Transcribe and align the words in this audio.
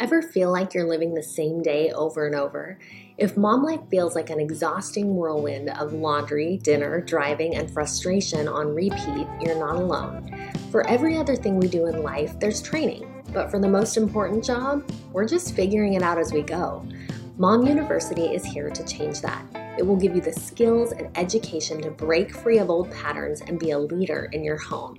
Ever 0.00 0.22
feel 0.22 0.50
like 0.50 0.74
you're 0.74 0.88
living 0.88 1.14
the 1.14 1.22
same 1.22 1.62
day 1.62 1.92
over 1.92 2.26
and 2.26 2.34
over? 2.34 2.80
If 3.16 3.36
mom 3.36 3.62
life 3.62 3.82
feels 3.88 4.16
like 4.16 4.28
an 4.28 4.40
exhausting 4.40 5.14
whirlwind 5.14 5.70
of 5.70 5.92
laundry, 5.92 6.56
dinner, 6.56 7.00
driving, 7.00 7.54
and 7.54 7.70
frustration 7.70 8.48
on 8.48 8.74
repeat, 8.74 9.28
you're 9.40 9.56
not 9.56 9.76
alone. 9.76 10.50
For 10.72 10.84
every 10.88 11.16
other 11.16 11.36
thing 11.36 11.58
we 11.58 11.68
do 11.68 11.86
in 11.86 12.02
life, 12.02 12.40
there's 12.40 12.60
training. 12.60 13.22
But 13.32 13.52
for 13.52 13.60
the 13.60 13.68
most 13.68 13.96
important 13.96 14.42
job, 14.42 14.82
we're 15.12 15.28
just 15.28 15.54
figuring 15.54 15.94
it 15.94 16.02
out 16.02 16.18
as 16.18 16.32
we 16.32 16.42
go. 16.42 16.84
Mom 17.38 17.64
University 17.64 18.34
is 18.34 18.44
here 18.44 18.70
to 18.70 18.84
change 18.84 19.20
that. 19.20 19.46
It 19.78 19.86
will 19.86 19.96
give 19.96 20.16
you 20.16 20.20
the 20.20 20.32
skills 20.32 20.90
and 20.90 21.16
education 21.16 21.80
to 21.82 21.92
break 21.92 22.34
free 22.34 22.58
of 22.58 22.68
old 22.68 22.90
patterns 22.90 23.42
and 23.42 23.60
be 23.60 23.70
a 23.70 23.78
leader 23.78 24.28
in 24.32 24.42
your 24.42 24.58
home. 24.58 24.96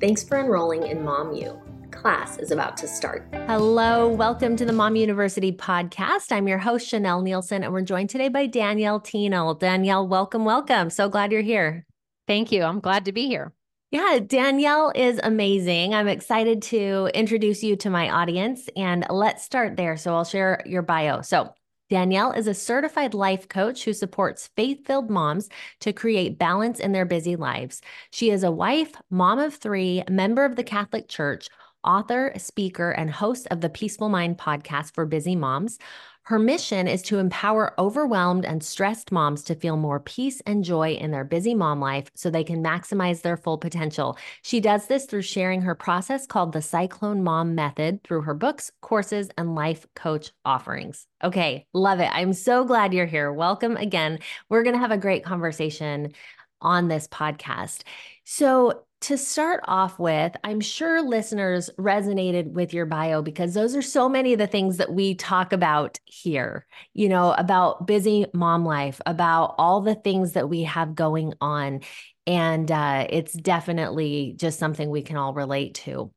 Thanks 0.00 0.22
for 0.22 0.38
enrolling 0.38 0.86
in 0.86 1.02
Mom 1.02 1.32
U 1.32 1.62
class 2.04 2.36
is 2.36 2.50
about 2.50 2.76
to 2.76 2.86
start. 2.86 3.26
Hello, 3.46 4.06
welcome 4.06 4.56
to 4.56 4.66
the 4.66 4.74
Mom 4.74 4.94
University 4.94 5.50
podcast. 5.50 6.32
I'm 6.32 6.46
your 6.46 6.58
host, 6.58 6.86
Chanel 6.86 7.22
Nielsen, 7.22 7.64
and 7.64 7.72
we're 7.72 7.80
joined 7.80 8.10
today 8.10 8.28
by 8.28 8.44
Danielle 8.44 9.00
Thienel. 9.00 9.58
Danielle, 9.58 10.06
welcome, 10.06 10.44
welcome. 10.44 10.90
So 10.90 11.08
glad 11.08 11.32
you're 11.32 11.40
here. 11.40 11.86
Thank 12.26 12.52
you. 12.52 12.62
I'm 12.62 12.80
glad 12.80 13.06
to 13.06 13.12
be 13.12 13.26
here. 13.26 13.54
Yeah, 13.90 14.18
Danielle 14.18 14.92
is 14.94 15.18
amazing. 15.22 15.94
I'm 15.94 16.06
excited 16.06 16.60
to 16.64 17.08
introduce 17.14 17.62
you 17.62 17.74
to 17.76 17.88
my 17.88 18.10
audience, 18.10 18.68
and 18.76 19.06
let's 19.08 19.42
start 19.42 19.78
there. 19.78 19.96
So 19.96 20.14
I'll 20.14 20.26
share 20.26 20.62
your 20.66 20.82
bio. 20.82 21.22
So, 21.22 21.54
Danielle 21.88 22.32
is 22.32 22.48
a 22.48 22.54
certified 22.54 23.14
life 23.14 23.48
coach 23.48 23.84
who 23.84 23.94
supports 23.94 24.50
faith 24.56 24.86
filled 24.86 25.08
moms 25.08 25.48
to 25.80 25.94
create 25.94 26.38
balance 26.38 26.80
in 26.80 26.92
their 26.92 27.06
busy 27.06 27.36
lives. 27.36 27.80
She 28.10 28.28
is 28.28 28.42
a 28.42 28.50
wife, 28.50 28.92
mom 29.08 29.38
of 29.38 29.54
three, 29.54 30.02
member 30.10 30.44
of 30.44 30.56
the 30.56 30.64
Catholic 30.64 31.08
Church, 31.08 31.48
author, 31.84 32.32
speaker, 32.36 32.90
and 32.90 33.10
host 33.10 33.46
of 33.50 33.60
the 33.60 33.68
Peaceful 33.68 34.08
Mind 34.08 34.38
podcast 34.38 34.94
for 34.94 35.06
busy 35.06 35.36
moms. 35.36 35.78
Her 36.26 36.38
mission 36.38 36.88
is 36.88 37.02
to 37.02 37.18
empower 37.18 37.78
overwhelmed 37.78 38.46
and 38.46 38.64
stressed 38.64 39.12
moms 39.12 39.44
to 39.44 39.54
feel 39.54 39.76
more 39.76 40.00
peace 40.00 40.40
and 40.46 40.64
joy 40.64 40.92
in 40.92 41.10
their 41.10 41.22
busy 41.22 41.54
mom 41.54 41.80
life 41.80 42.10
so 42.14 42.30
they 42.30 42.42
can 42.42 42.64
maximize 42.64 43.20
their 43.20 43.36
full 43.36 43.58
potential. 43.58 44.16
She 44.40 44.58
does 44.58 44.86
this 44.86 45.04
through 45.04 45.20
sharing 45.20 45.60
her 45.60 45.74
process 45.74 46.26
called 46.26 46.54
the 46.54 46.62
Cyclone 46.62 47.22
Mom 47.22 47.54
Method 47.54 48.02
through 48.04 48.22
her 48.22 48.32
books, 48.32 48.70
courses, 48.80 49.28
and 49.36 49.54
life 49.54 49.86
coach 49.94 50.32
offerings. 50.46 51.06
Okay, 51.22 51.66
love 51.74 52.00
it. 52.00 52.08
I'm 52.10 52.32
so 52.32 52.64
glad 52.64 52.94
you're 52.94 53.04
here. 53.04 53.30
Welcome 53.30 53.76
again. 53.76 54.18
We're 54.48 54.62
going 54.62 54.76
to 54.76 54.80
have 54.80 54.92
a 54.92 54.96
great 54.96 55.24
conversation 55.24 56.14
on 56.62 56.88
this 56.88 57.06
podcast. 57.06 57.82
So, 58.24 58.86
to 59.04 59.18
start 59.18 59.60
off 59.64 59.98
with, 59.98 60.34
I'm 60.44 60.60
sure 60.60 61.02
listeners 61.02 61.68
resonated 61.78 62.52
with 62.52 62.72
your 62.72 62.86
bio 62.86 63.20
because 63.20 63.52
those 63.52 63.76
are 63.76 63.82
so 63.82 64.08
many 64.08 64.32
of 64.32 64.38
the 64.38 64.46
things 64.46 64.78
that 64.78 64.94
we 64.94 65.14
talk 65.14 65.52
about 65.52 66.00
here, 66.06 66.66
you 66.94 67.10
know, 67.10 67.32
about 67.32 67.86
busy 67.86 68.24
mom 68.32 68.64
life, 68.64 69.02
about 69.04 69.56
all 69.58 69.82
the 69.82 69.94
things 69.94 70.32
that 70.32 70.48
we 70.48 70.62
have 70.62 70.94
going 70.94 71.34
on. 71.42 71.80
And 72.26 72.70
uh, 72.72 73.06
it's 73.10 73.34
definitely 73.34 74.36
just 74.38 74.58
something 74.58 74.88
we 74.88 75.02
can 75.02 75.18
all 75.18 75.34
relate 75.34 75.74
to. 75.74 76.10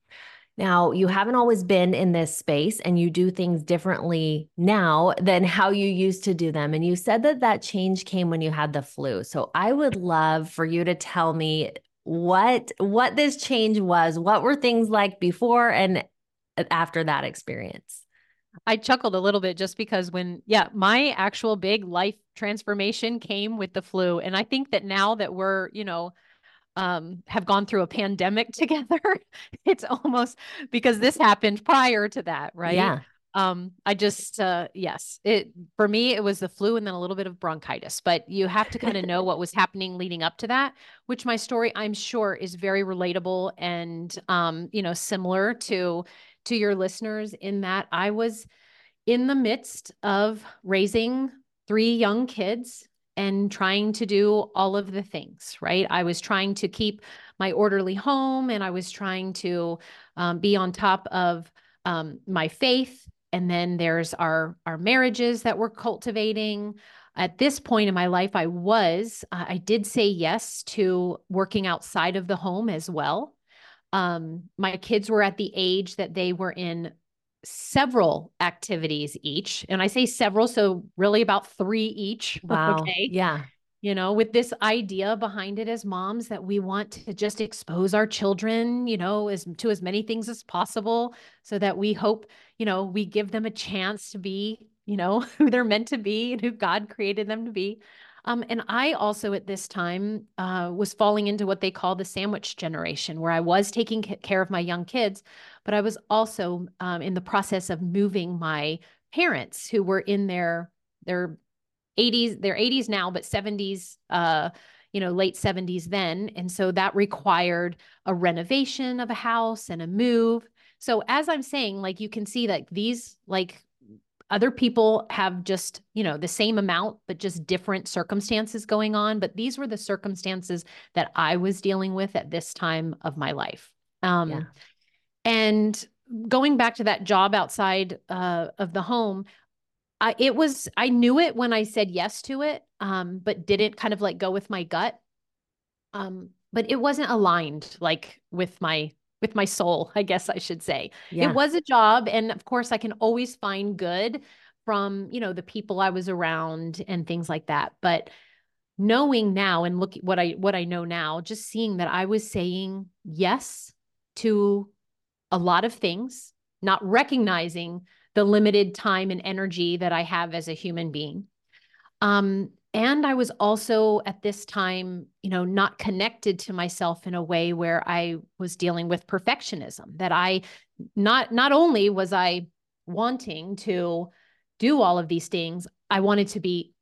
Now, 0.58 0.92
you 0.92 1.08
haven't 1.08 1.36
always 1.36 1.66
been 1.66 1.94
in 1.94 2.14
this 2.14 2.36
space 2.36 2.80
and 2.80 2.98
you 2.98 3.10
do 3.10 3.30
things 3.30 3.64
differently 3.64 4.50
now 4.56 5.14
than 5.22 5.44
how 5.44 5.72
you 5.72 5.88
used 5.88 6.24
to 6.24 6.34
do 6.34 6.54
them. 6.54 6.74
And 6.74 6.86
you 6.86 6.96
said 6.96 7.24
that 7.24 7.42
that 7.42 7.62
change 7.62 8.06
came 8.06 8.30
when 8.30 8.42
you 8.42 8.50
had 8.50 8.72
the 8.72 8.82
flu. 8.82 9.26
So 9.26 9.52
I 9.54 9.74
would 9.74 9.98
love 9.98 10.50
for 10.50 10.66
you 10.66 10.86
to 10.86 10.96
tell 10.96 11.34
me 11.34 11.74
what 12.08 12.72
what 12.78 13.18
this 13.18 13.36
change 13.36 13.82
was. 13.82 14.18
What 14.18 14.42
were 14.42 14.56
things 14.56 14.90
like 14.90 15.20
before 15.20 15.70
and 15.70 16.06
after 16.72 17.04
that 17.04 17.26
experience? 17.26 18.06
I 18.66 18.78
chuckled 18.78 19.14
a 19.14 19.20
little 19.20 19.42
bit 19.42 19.58
just 19.58 19.76
because 19.76 20.10
when, 20.10 20.42
yeah, 20.46 20.70
my 20.74 21.10
actual 21.18 21.58
big 21.58 21.84
life 21.84 22.16
transformation 22.34 23.20
came 23.20 23.58
with 23.58 23.74
the 23.74 23.82
flu. 23.82 24.20
And 24.20 24.38
I 24.38 24.44
think 24.44 24.72
that 24.72 24.86
now 24.86 25.16
that 25.16 25.34
we're, 25.34 25.70
you 25.74 25.84
know, 25.84 26.14
um, 26.78 27.23
have 27.28 27.46
gone 27.46 27.66
through 27.66 27.82
a 27.82 27.88
pandemic 27.88 28.52
together, 28.54 29.02
it's 29.66 29.84
almost 29.84 30.40
because 30.72 31.00
this 31.00 31.17
happened 31.17 31.66
prior 31.66 32.08
to 32.08 32.23
that, 32.23 32.54
right? 32.56 32.76
Yeah 32.76 33.00
um 33.37 33.71
i 33.86 33.93
just 33.93 34.39
uh 34.39 34.67
yes 34.73 35.20
it 35.23 35.52
for 35.77 35.87
me 35.87 36.15
it 36.15 36.23
was 36.23 36.39
the 36.39 36.49
flu 36.49 36.75
and 36.75 36.86
then 36.86 36.95
a 36.95 36.99
little 36.99 37.15
bit 37.15 37.27
of 37.27 37.39
bronchitis 37.39 38.02
but 38.02 38.27
you 38.27 38.48
have 38.48 38.70
to 38.70 38.80
kind 38.80 38.98
of 38.98 39.05
know 39.05 39.23
what 39.23 39.39
was 39.39 39.53
happening 39.53 39.95
leading 39.95 40.23
up 40.23 40.37
to 40.37 40.48
that 40.48 40.73
which 41.05 41.23
my 41.23 41.36
story 41.36 41.71
i'm 41.75 41.93
sure 41.93 42.33
is 42.33 42.55
very 42.55 42.83
relatable 42.83 43.52
and 43.59 44.17
um 44.27 44.67
you 44.73 44.81
know 44.81 44.93
similar 44.93 45.53
to 45.53 46.03
to 46.45 46.55
your 46.55 46.73
listeners 46.75 47.33
in 47.33 47.61
that 47.61 47.87
i 47.92 48.09
was 48.09 48.45
in 49.05 49.27
the 49.27 49.36
midst 49.36 49.93
of 50.04 50.43
raising 50.64 51.30
three 51.67 51.93
young 51.95 52.25
kids 52.25 52.87
and 53.17 53.52
trying 53.52 53.93
to 53.93 54.05
do 54.05 54.49
all 54.55 54.75
of 54.75 54.92
the 54.92 55.04
things 55.04 55.58
right? 55.61 55.86
I 55.89 56.04
was 56.04 56.19
trying 56.19 56.55
to 56.55 56.67
keep 56.67 57.02
my 57.39 57.52
orderly 57.52 57.93
home 57.93 58.49
and 58.49 58.64
i 58.64 58.71
was 58.71 58.89
trying 58.89 59.33
to 59.33 59.77
um, 60.15 60.39
be 60.39 60.55
on 60.55 60.71
top 60.71 61.08
of 61.11 61.52
um, 61.86 62.19
my 62.27 62.48
faith 62.48 63.08
and 63.37 63.49
then 63.49 63.77
there's 63.77 64.14
our 64.15 64.58
our 64.65 64.77
marriages 64.77 65.43
that 65.43 65.58
we're 65.58 65.70
cultivating. 65.70 66.75
At 67.15 67.37
this 67.37 67.59
point 67.59 67.87
in 67.87 67.95
my 67.95 68.08
life 68.08 68.36
i 68.36 68.45
was 68.45 69.25
uh, 69.31 69.45
i 69.48 69.58
did 69.58 69.87
say 69.87 70.08
yes 70.08 70.61
to 70.64 71.17
working 71.30 71.65
outside 71.65 72.15
of 72.15 72.27
the 72.27 72.36
home 72.36 72.70
as 72.70 72.89
well. 72.89 73.36
Um, 73.93 74.43
my 74.58 74.77
kids 74.77 75.09
were 75.09 75.23
at 75.23 75.37
the 75.37 75.52
age 75.55 75.95
that 75.95 76.14
they 76.14 76.33
were 76.33 76.52
in 76.52 76.92
several 77.45 78.33
activities 78.39 79.15
each. 79.21 79.65
And 79.69 79.81
i 79.81 79.87
say 79.87 80.05
several 80.05 80.48
so 80.48 80.83
really 80.98 81.21
about 81.21 81.48
three 81.48 81.86
each 81.86 82.39
wow. 82.43 82.80
okay? 82.80 83.09
Yeah 83.11 83.43
you 83.82 83.93
know, 83.93 84.11
with 84.11 84.33
this 84.33 84.54
idea 84.61 85.15
behind 85.17 85.60
it 85.60 85.70
as 85.70 85.86
moms 85.86 86.30
that 86.30 86.43
we 86.43 86.60
want 86.60 86.92
to 86.92 87.14
just 87.14 87.39
expose 87.39 87.93
our 87.93 88.08
children, 88.08 88.88
you 88.88 88.98
know, 88.98 89.27
as 89.27 89.48
to 89.58 89.70
as 89.70 89.82
many 89.82 90.02
things 90.02 90.27
as 90.30 90.43
possible 90.43 91.14
so 91.43 91.60
that 91.60 91.77
we 91.77 91.93
hope, 91.93 92.26
you 92.58 92.66
know, 92.66 92.86
we 92.86 93.05
give 93.05 93.32
them 93.32 93.45
a 93.45 93.52
chance 93.52 94.11
to 94.11 94.17
be, 94.17 94.67
you 94.86 94.98
know, 94.98 95.20
who 95.37 95.49
they're 95.49 95.64
meant 95.64 95.89
to 95.89 95.98
be 95.98 96.33
and 96.33 96.42
who 96.42 96.52
God 96.52 96.89
created 96.89 97.27
them 97.27 97.45
to 97.45 97.52
be. 97.52 97.80
Um, 98.26 98.43
and 98.49 98.61
I 98.67 98.92
also 98.92 99.32
at 99.33 99.48
this 99.48 99.70
time 99.70 100.26
uh, 100.37 100.71
was 100.76 100.93
falling 100.93 101.27
into 101.27 101.45
what 101.45 101.61
they 101.61 101.71
call 101.71 101.95
the 101.95 102.04
sandwich 102.04 102.58
generation, 102.58 103.21
where 103.21 103.32
I 103.32 103.39
was 103.39 103.71
taking 103.71 104.02
care 104.02 104.42
of 104.42 104.49
my 104.49 104.60
young 104.60 104.83
kids, 104.83 105.23
but 105.64 105.73
I 105.73 105.80
was 105.80 105.98
also 106.10 106.67
um, 106.82 107.02
in 107.02 107.14
the 107.14 107.21
process 107.21 107.70
of 107.70 107.82
moving 107.82 108.37
my 108.37 108.80
parents 109.14 109.70
who 109.70 109.82
were 109.82 110.02
in 110.02 110.27
their 110.27 110.70
their 111.05 111.37
80s, 111.98 112.42
they're 112.42 112.56
80s 112.56 112.90
now, 112.90 113.12
but 113.12 113.24
70s, 113.24 113.98
uh, 114.10 114.50
you 114.94 115.02
know, 115.02 115.12
late 115.12 115.36
70s 115.36 115.86
then. 115.86 116.32
And 116.36 116.52
so 116.52 116.72
that 116.72 116.96
required 116.96 117.78
a 118.06 118.14
renovation 118.14 119.00
of 119.00 119.10
a 119.10 119.16
house 119.16 119.70
and 119.70 119.82
a 119.82 119.88
move. 119.88 120.48
So 120.80 121.04
as 121.08 121.28
I'm 121.28 121.42
saying, 121.42 121.82
like 121.82 122.00
you 122.00 122.10
can 122.10 122.26
see 122.26 122.48
that 122.48 122.68
these 122.72 123.18
like 123.28 123.64
other 124.30 124.52
people 124.52 125.06
have 125.10 125.44
just, 125.44 125.82
you 125.94 126.04
know, 126.04 126.18
the 126.18 126.28
same 126.28 126.58
amount, 126.58 126.98
but 127.08 127.18
just 127.18 127.48
different 127.48 127.88
circumstances 127.88 128.66
going 128.66 128.96
on. 128.96 129.19
But 129.19 129.36
these 129.36 129.58
were 129.58 129.68
the 129.68 129.78
circumstances 129.78 130.66
that 130.96 131.12
I 131.16 131.38
was 131.38 131.62
dealing 131.62 131.94
with 131.94 132.16
at 132.16 132.30
this 132.30 132.54
time 132.54 132.96
of 133.02 133.18
my 133.18 133.31
life. 133.31 133.72
Um, 134.04 134.30
yeah. 134.30 134.42
And 135.24 135.88
going 136.28 136.58
back 136.58 136.75
to 136.75 136.86
that 136.86 137.04
job 137.04 137.34
outside 137.36 138.00
uh, 138.10 138.48
of 138.58 138.74
the 138.74 138.81
home, 138.81 139.25
I, 140.00 140.16
it 140.18 140.36
was 140.36 140.68
I 140.78 140.90
knew 140.90 141.19
it 141.19 141.36
when 141.36 141.54
I 141.54 141.63
said 141.63 141.92
yes 141.92 142.22
to 142.24 142.42
it, 142.44 142.63
um, 142.80 143.19
but 143.24 143.48
didn't 143.48 143.78
kind 143.78 143.94
of 143.94 144.02
like 144.02 144.18
go 144.18 144.31
with 144.31 144.50
my 144.50 144.63
gut. 144.63 145.00
Um, 145.94 146.30
but 146.54 146.69
it 146.69 146.75
wasn't 146.75 147.10
aligned 147.10 147.75
like 147.80 148.22
with 148.31 148.60
my 148.62 148.92
with 149.22 149.36
my 149.36 149.46
soul, 149.46 149.92
I 149.96 150.04
guess 150.04 150.30
I 150.30 150.38
should 150.38 150.62
say. 150.62 150.92
Yeah. 151.12 151.30
It 151.30 151.36
was 151.36 151.56
a 151.56 151.62
job, 151.62 152.08
and 152.08 152.31
of 152.31 152.46
course, 152.46 152.72
I 152.72 152.78
can 152.78 152.94
always 152.94 153.36
find 153.36 153.78
good 153.78 154.22
from 154.66 155.08
you 155.12 155.20
know 155.20 155.34
the 155.34 155.44
people 155.44 155.80
I 155.80 155.90
was 155.90 156.10
around 156.10 156.84
and 156.88 157.08
things 157.08 157.30
like 157.30 157.48
that. 157.48 157.74
But 157.82 158.10
knowing 158.78 159.34
now 159.34 159.64
and 159.64 159.80
look 159.80 159.96
what 160.02 160.20
I 160.20 160.36
what 160.38 160.56
I 160.56 160.66
know 160.66 160.86
now, 160.86 161.22
just 161.22 161.48
seeing 161.48 161.78
that 161.78 161.88
I 161.88 162.06
was 162.06 162.30
saying 162.30 162.88
yes 163.04 163.74
to 164.18 164.70
a 165.32 165.38
lot 165.38 165.66
of 165.66 165.74
things, 165.74 166.34
not 166.62 166.88
recognizing 166.88 167.82
the 168.18 168.24
limited 168.24 168.74
time 168.74 169.12
and 169.12 169.22
energy 169.24 169.78
that 169.78 169.94
I 169.94 170.02
have 170.02 170.34
as 170.34 170.48
a 170.48 170.54
human 170.54 170.92
being. 170.92 171.25
Um, 172.02 172.50
and 172.74 173.06
I 173.06 173.14
was 173.14 173.30
also 173.40 174.02
at 174.08 174.24
this 174.24 174.44
time, 174.44 175.06
you 175.22 175.30
know, 175.30 175.46
not 175.46 175.78
connected 175.78 176.40
to 176.40 176.54
myself 176.54 177.06
in 177.06 177.14
a 177.14 177.22
way 177.22 177.54
where 177.54 177.88
I 177.88 178.16
was 178.40 178.56
dealing 178.56 178.90
with 178.90 179.06
perfectionism. 179.06 179.98
That 179.98 180.12
I 180.12 180.42
not 180.96 181.31
not 181.31 181.52
only 181.52 181.92
was 181.92 182.12
I 182.12 182.48
wanting 182.88 183.56
to 183.58 184.10
do 184.58 184.81
all 184.81 184.98
of 184.98 185.08
these 185.08 185.28
things, 185.28 185.68
I 185.92 186.00
wanted 186.00 186.30
to 186.30 186.40
be 186.40 186.74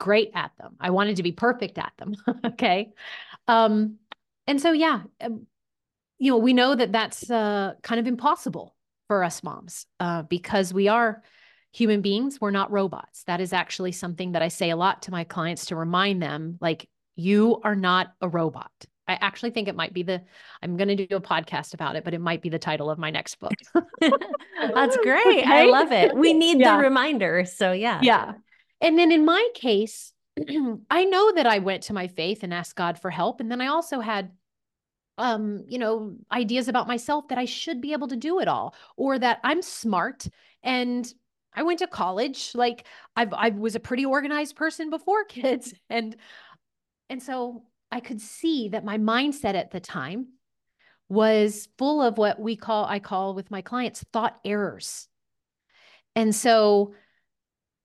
great 0.00 0.30
at 0.34 0.52
them. 0.56 0.76
I 0.80 0.88
wanted 0.88 1.16
to 1.16 1.22
be 1.22 1.32
perfect 1.32 1.76
at 1.76 1.92
them. 1.98 2.14
okay. 2.46 2.92
Um, 3.46 3.96
and 4.46 4.58
so, 4.58 4.72
yeah, 4.72 5.02
um, 5.20 5.46
you 6.18 6.32
know, 6.32 6.38
we 6.38 6.54
know 6.54 6.74
that 6.74 6.92
that's 6.92 7.30
uh, 7.30 7.74
kind 7.82 8.00
of 8.00 8.06
impossible 8.06 8.74
for 9.08 9.24
us 9.24 9.42
moms 9.42 9.86
uh, 9.98 10.22
because 10.22 10.72
we 10.72 10.86
are 10.86 11.22
human 11.72 12.00
beings. 12.00 12.40
We're 12.40 12.50
not 12.50 12.70
robots. 12.70 13.24
That 13.24 13.40
is 13.40 13.52
actually 13.52 13.92
something 13.92 14.32
that 14.32 14.42
I 14.42 14.48
say 14.48 14.70
a 14.70 14.76
lot 14.76 15.02
to 15.02 15.10
my 15.10 15.24
clients 15.24 15.66
to 15.66 15.76
remind 15.76 16.22
them 16.22 16.58
like, 16.60 16.88
you 17.16 17.60
are 17.64 17.74
not 17.74 18.12
a 18.20 18.28
robot. 18.28 18.70
I 19.08 19.18
actually 19.20 19.50
think 19.50 19.68
it 19.68 19.74
might 19.74 19.92
be 19.92 20.02
the, 20.02 20.22
I'm 20.62 20.76
going 20.76 20.94
to 20.96 21.06
do 21.06 21.16
a 21.16 21.20
podcast 21.20 21.74
about 21.74 21.96
it, 21.96 22.04
but 22.04 22.14
it 22.14 22.20
might 22.20 22.42
be 22.42 22.50
the 22.50 22.58
title 22.58 22.90
of 22.90 22.98
my 22.98 23.10
next 23.10 23.36
book. 23.40 23.54
That's 24.00 24.96
great. 25.02 25.26
Okay. 25.26 25.44
I 25.44 25.64
love 25.64 25.90
it. 25.90 26.14
We 26.14 26.34
need 26.34 26.60
yeah. 26.60 26.76
the 26.76 26.82
reminder. 26.82 27.44
So, 27.46 27.72
yeah. 27.72 28.00
Yeah. 28.02 28.34
And 28.80 28.98
then 28.98 29.10
in 29.10 29.24
my 29.24 29.48
case, 29.54 30.12
I 30.90 31.04
know 31.06 31.32
that 31.32 31.46
I 31.46 31.58
went 31.58 31.84
to 31.84 31.94
my 31.94 32.06
faith 32.06 32.42
and 32.42 32.52
asked 32.52 32.76
God 32.76 32.98
for 32.98 33.10
help. 33.10 33.40
And 33.40 33.50
then 33.50 33.60
I 33.60 33.68
also 33.68 34.00
had 34.00 34.30
um, 35.18 35.64
you 35.68 35.78
know, 35.78 36.16
ideas 36.32 36.68
about 36.68 36.88
myself 36.88 37.28
that 37.28 37.38
I 37.38 37.44
should 37.44 37.80
be 37.80 37.92
able 37.92 38.08
to 38.08 38.16
do 38.16 38.40
it 38.40 38.48
all 38.48 38.74
or 38.96 39.18
that 39.18 39.40
I'm 39.44 39.62
smart 39.62 40.26
and 40.62 41.12
I 41.52 41.64
went 41.64 41.80
to 41.80 41.86
college. 41.86 42.52
Like 42.54 42.86
I've 43.16 43.32
I 43.32 43.50
was 43.50 43.74
a 43.74 43.80
pretty 43.80 44.06
organized 44.06 44.56
person 44.56 44.90
before 44.90 45.24
kids 45.28 45.74
and 45.90 46.16
and 47.10 47.22
so 47.22 47.64
I 47.90 48.00
could 48.00 48.20
see 48.20 48.68
that 48.70 48.84
my 48.84 48.98
mindset 48.98 49.54
at 49.54 49.70
the 49.70 49.80
time 49.80 50.28
was 51.08 51.68
full 51.78 52.02
of 52.02 52.18
what 52.18 52.38
we 52.38 52.54
call, 52.54 52.84
I 52.84 52.98
call 52.98 53.34
with 53.34 53.50
my 53.50 53.62
clients 53.62 54.04
thought 54.12 54.38
errors. 54.44 55.08
And 56.14 56.34
so 56.34 56.94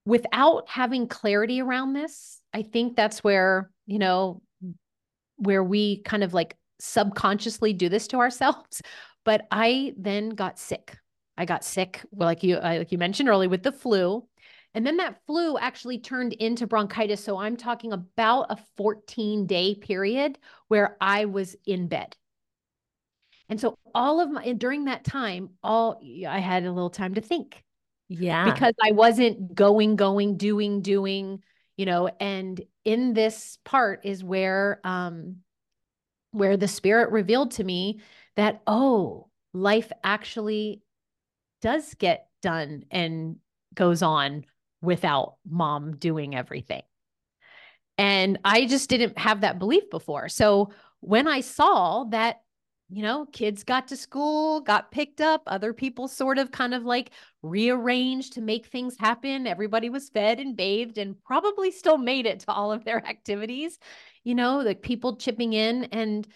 without 0.06 0.68
having 0.68 1.08
clarity 1.08 1.62
around 1.62 1.94
this, 1.94 2.42
I 2.54 2.64
think 2.64 2.96
that's 2.96 3.24
where, 3.24 3.72
you 3.86 4.00
know, 4.00 4.42
where 5.38 5.64
we 5.64 6.02
kind 6.02 6.24
of 6.24 6.34
like 6.34 6.58
subconsciously 6.84 7.74
do 7.74 7.90
this 7.90 8.08
to 8.08 8.18
ourselves. 8.18 8.82
But 9.26 9.48
I 9.52 9.94
then 9.96 10.32
got 10.32 10.60
sick. 10.60 10.98
I 11.38 11.46
got 11.46 11.64
sick, 11.64 12.02
well, 12.12 12.28
like 12.28 12.44
you 12.44 12.60
like 12.60 12.92
you 12.92 12.98
mentioned 12.98 13.30
earlier, 13.30 13.48
with 13.48 13.64
the 13.64 13.72
flu. 13.72 14.28
And 14.74 14.86
then 14.86 14.98
that 14.98 15.26
flu 15.26 15.58
actually 15.58 16.00
turned 16.00 16.34
into 16.34 16.68
bronchitis. 16.68 17.24
So 17.24 17.38
I'm 17.38 17.56
talking 17.56 17.94
about 17.94 18.48
a 18.50 18.58
14 18.76 19.46
day 19.46 19.76
period 19.76 20.38
where 20.68 20.98
I 21.00 21.24
was 21.24 21.56
in 21.66 21.88
bed. 21.88 22.18
And 23.48 23.62
so 23.62 23.78
all 23.96 24.20
of 24.20 24.30
my 24.30 24.52
during 24.52 24.86
that 24.86 25.06
time, 25.06 25.52
all 25.64 26.02
I 26.28 26.40
had 26.40 26.66
a 26.66 26.72
little 26.72 26.90
time 26.90 27.14
to 27.14 27.22
think. 27.22 27.64
Yeah. 28.10 28.52
Because 28.52 28.74
I 28.84 28.92
wasn't 28.92 29.56
going, 29.56 29.96
going, 29.96 30.36
doing, 30.36 30.82
doing, 30.82 31.44
you 31.78 31.86
know, 31.86 32.10
and 32.20 32.62
in 32.84 33.14
this 33.14 33.58
part 33.64 34.02
is 34.06 34.24
where 34.24 34.82
um 34.84 35.38
where 36.34 36.58
the 36.58 36.68
spirit 36.68 37.12
revealed 37.12 37.52
to 37.52 37.64
me 37.64 38.00
that 38.36 38.62
oh, 38.68 39.28
life 39.54 39.92
actually 40.04 40.82
does 41.62 41.94
get 41.94 42.28
done 42.42 42.84
and 42.92 43.38
goes 43.74 44.02
on 44.02 44.46
without 44.82 45.36
mom 45.50 45.96
doing 45.96 46.36
everything. 46.36 46.82
And 47.98 48.40
I 48.44 48.66
just 48.66 48.90
didn't 48.90 49.18
have 49.18 49.42
that 49.42 49.60
belief 49.60 49.90
before. 49.90 50.28
So 50.30 50.72
when 51.00 51.28
I 51.28 51.42
saw 51.42 52.06
that, 52.06 52.42
you 52.90 53.02
know, 53.02 53.26
kids 53.32 53.64
got 53.64 53.88
to 53.88 53.98
school, 53.98 54.62
got 54.62 54.92
picked 54.92 55.22
up, 55.22 55.44
other 55.48 55.74
people 55.74 56.08
sort 56.08 56.38
of 56.38 56.52
kind 56.52 56.74
of 56.74 56.84
like 56.84 57.12
rearranged 57.42 58.34
to 58.34 58.42
make 58.42 58.68
things 58.68 58.98
happen, 59.00 59.48
everybody 59.48 59.90
was 59.90 60.10
fed 60.10 60.40
and 60.40 60.56
bathed 60.56 60.98
and 60.98 61.22
probably 61.24 61.72
still 61.72 61.98
made 61.98 62.26
it 62.26 62.42
to 62.42 62.52
all 62.52 62.72
of 62.72 62.84
their 62.84 63.06
activities, 63.08 63.80
you 64.24 64.36
know, 64.36 64.60
like 64.60 64.82
people 64.82 65.18
chipping 65.18 65.54
in 65.54 65.86
and 65.86 66.28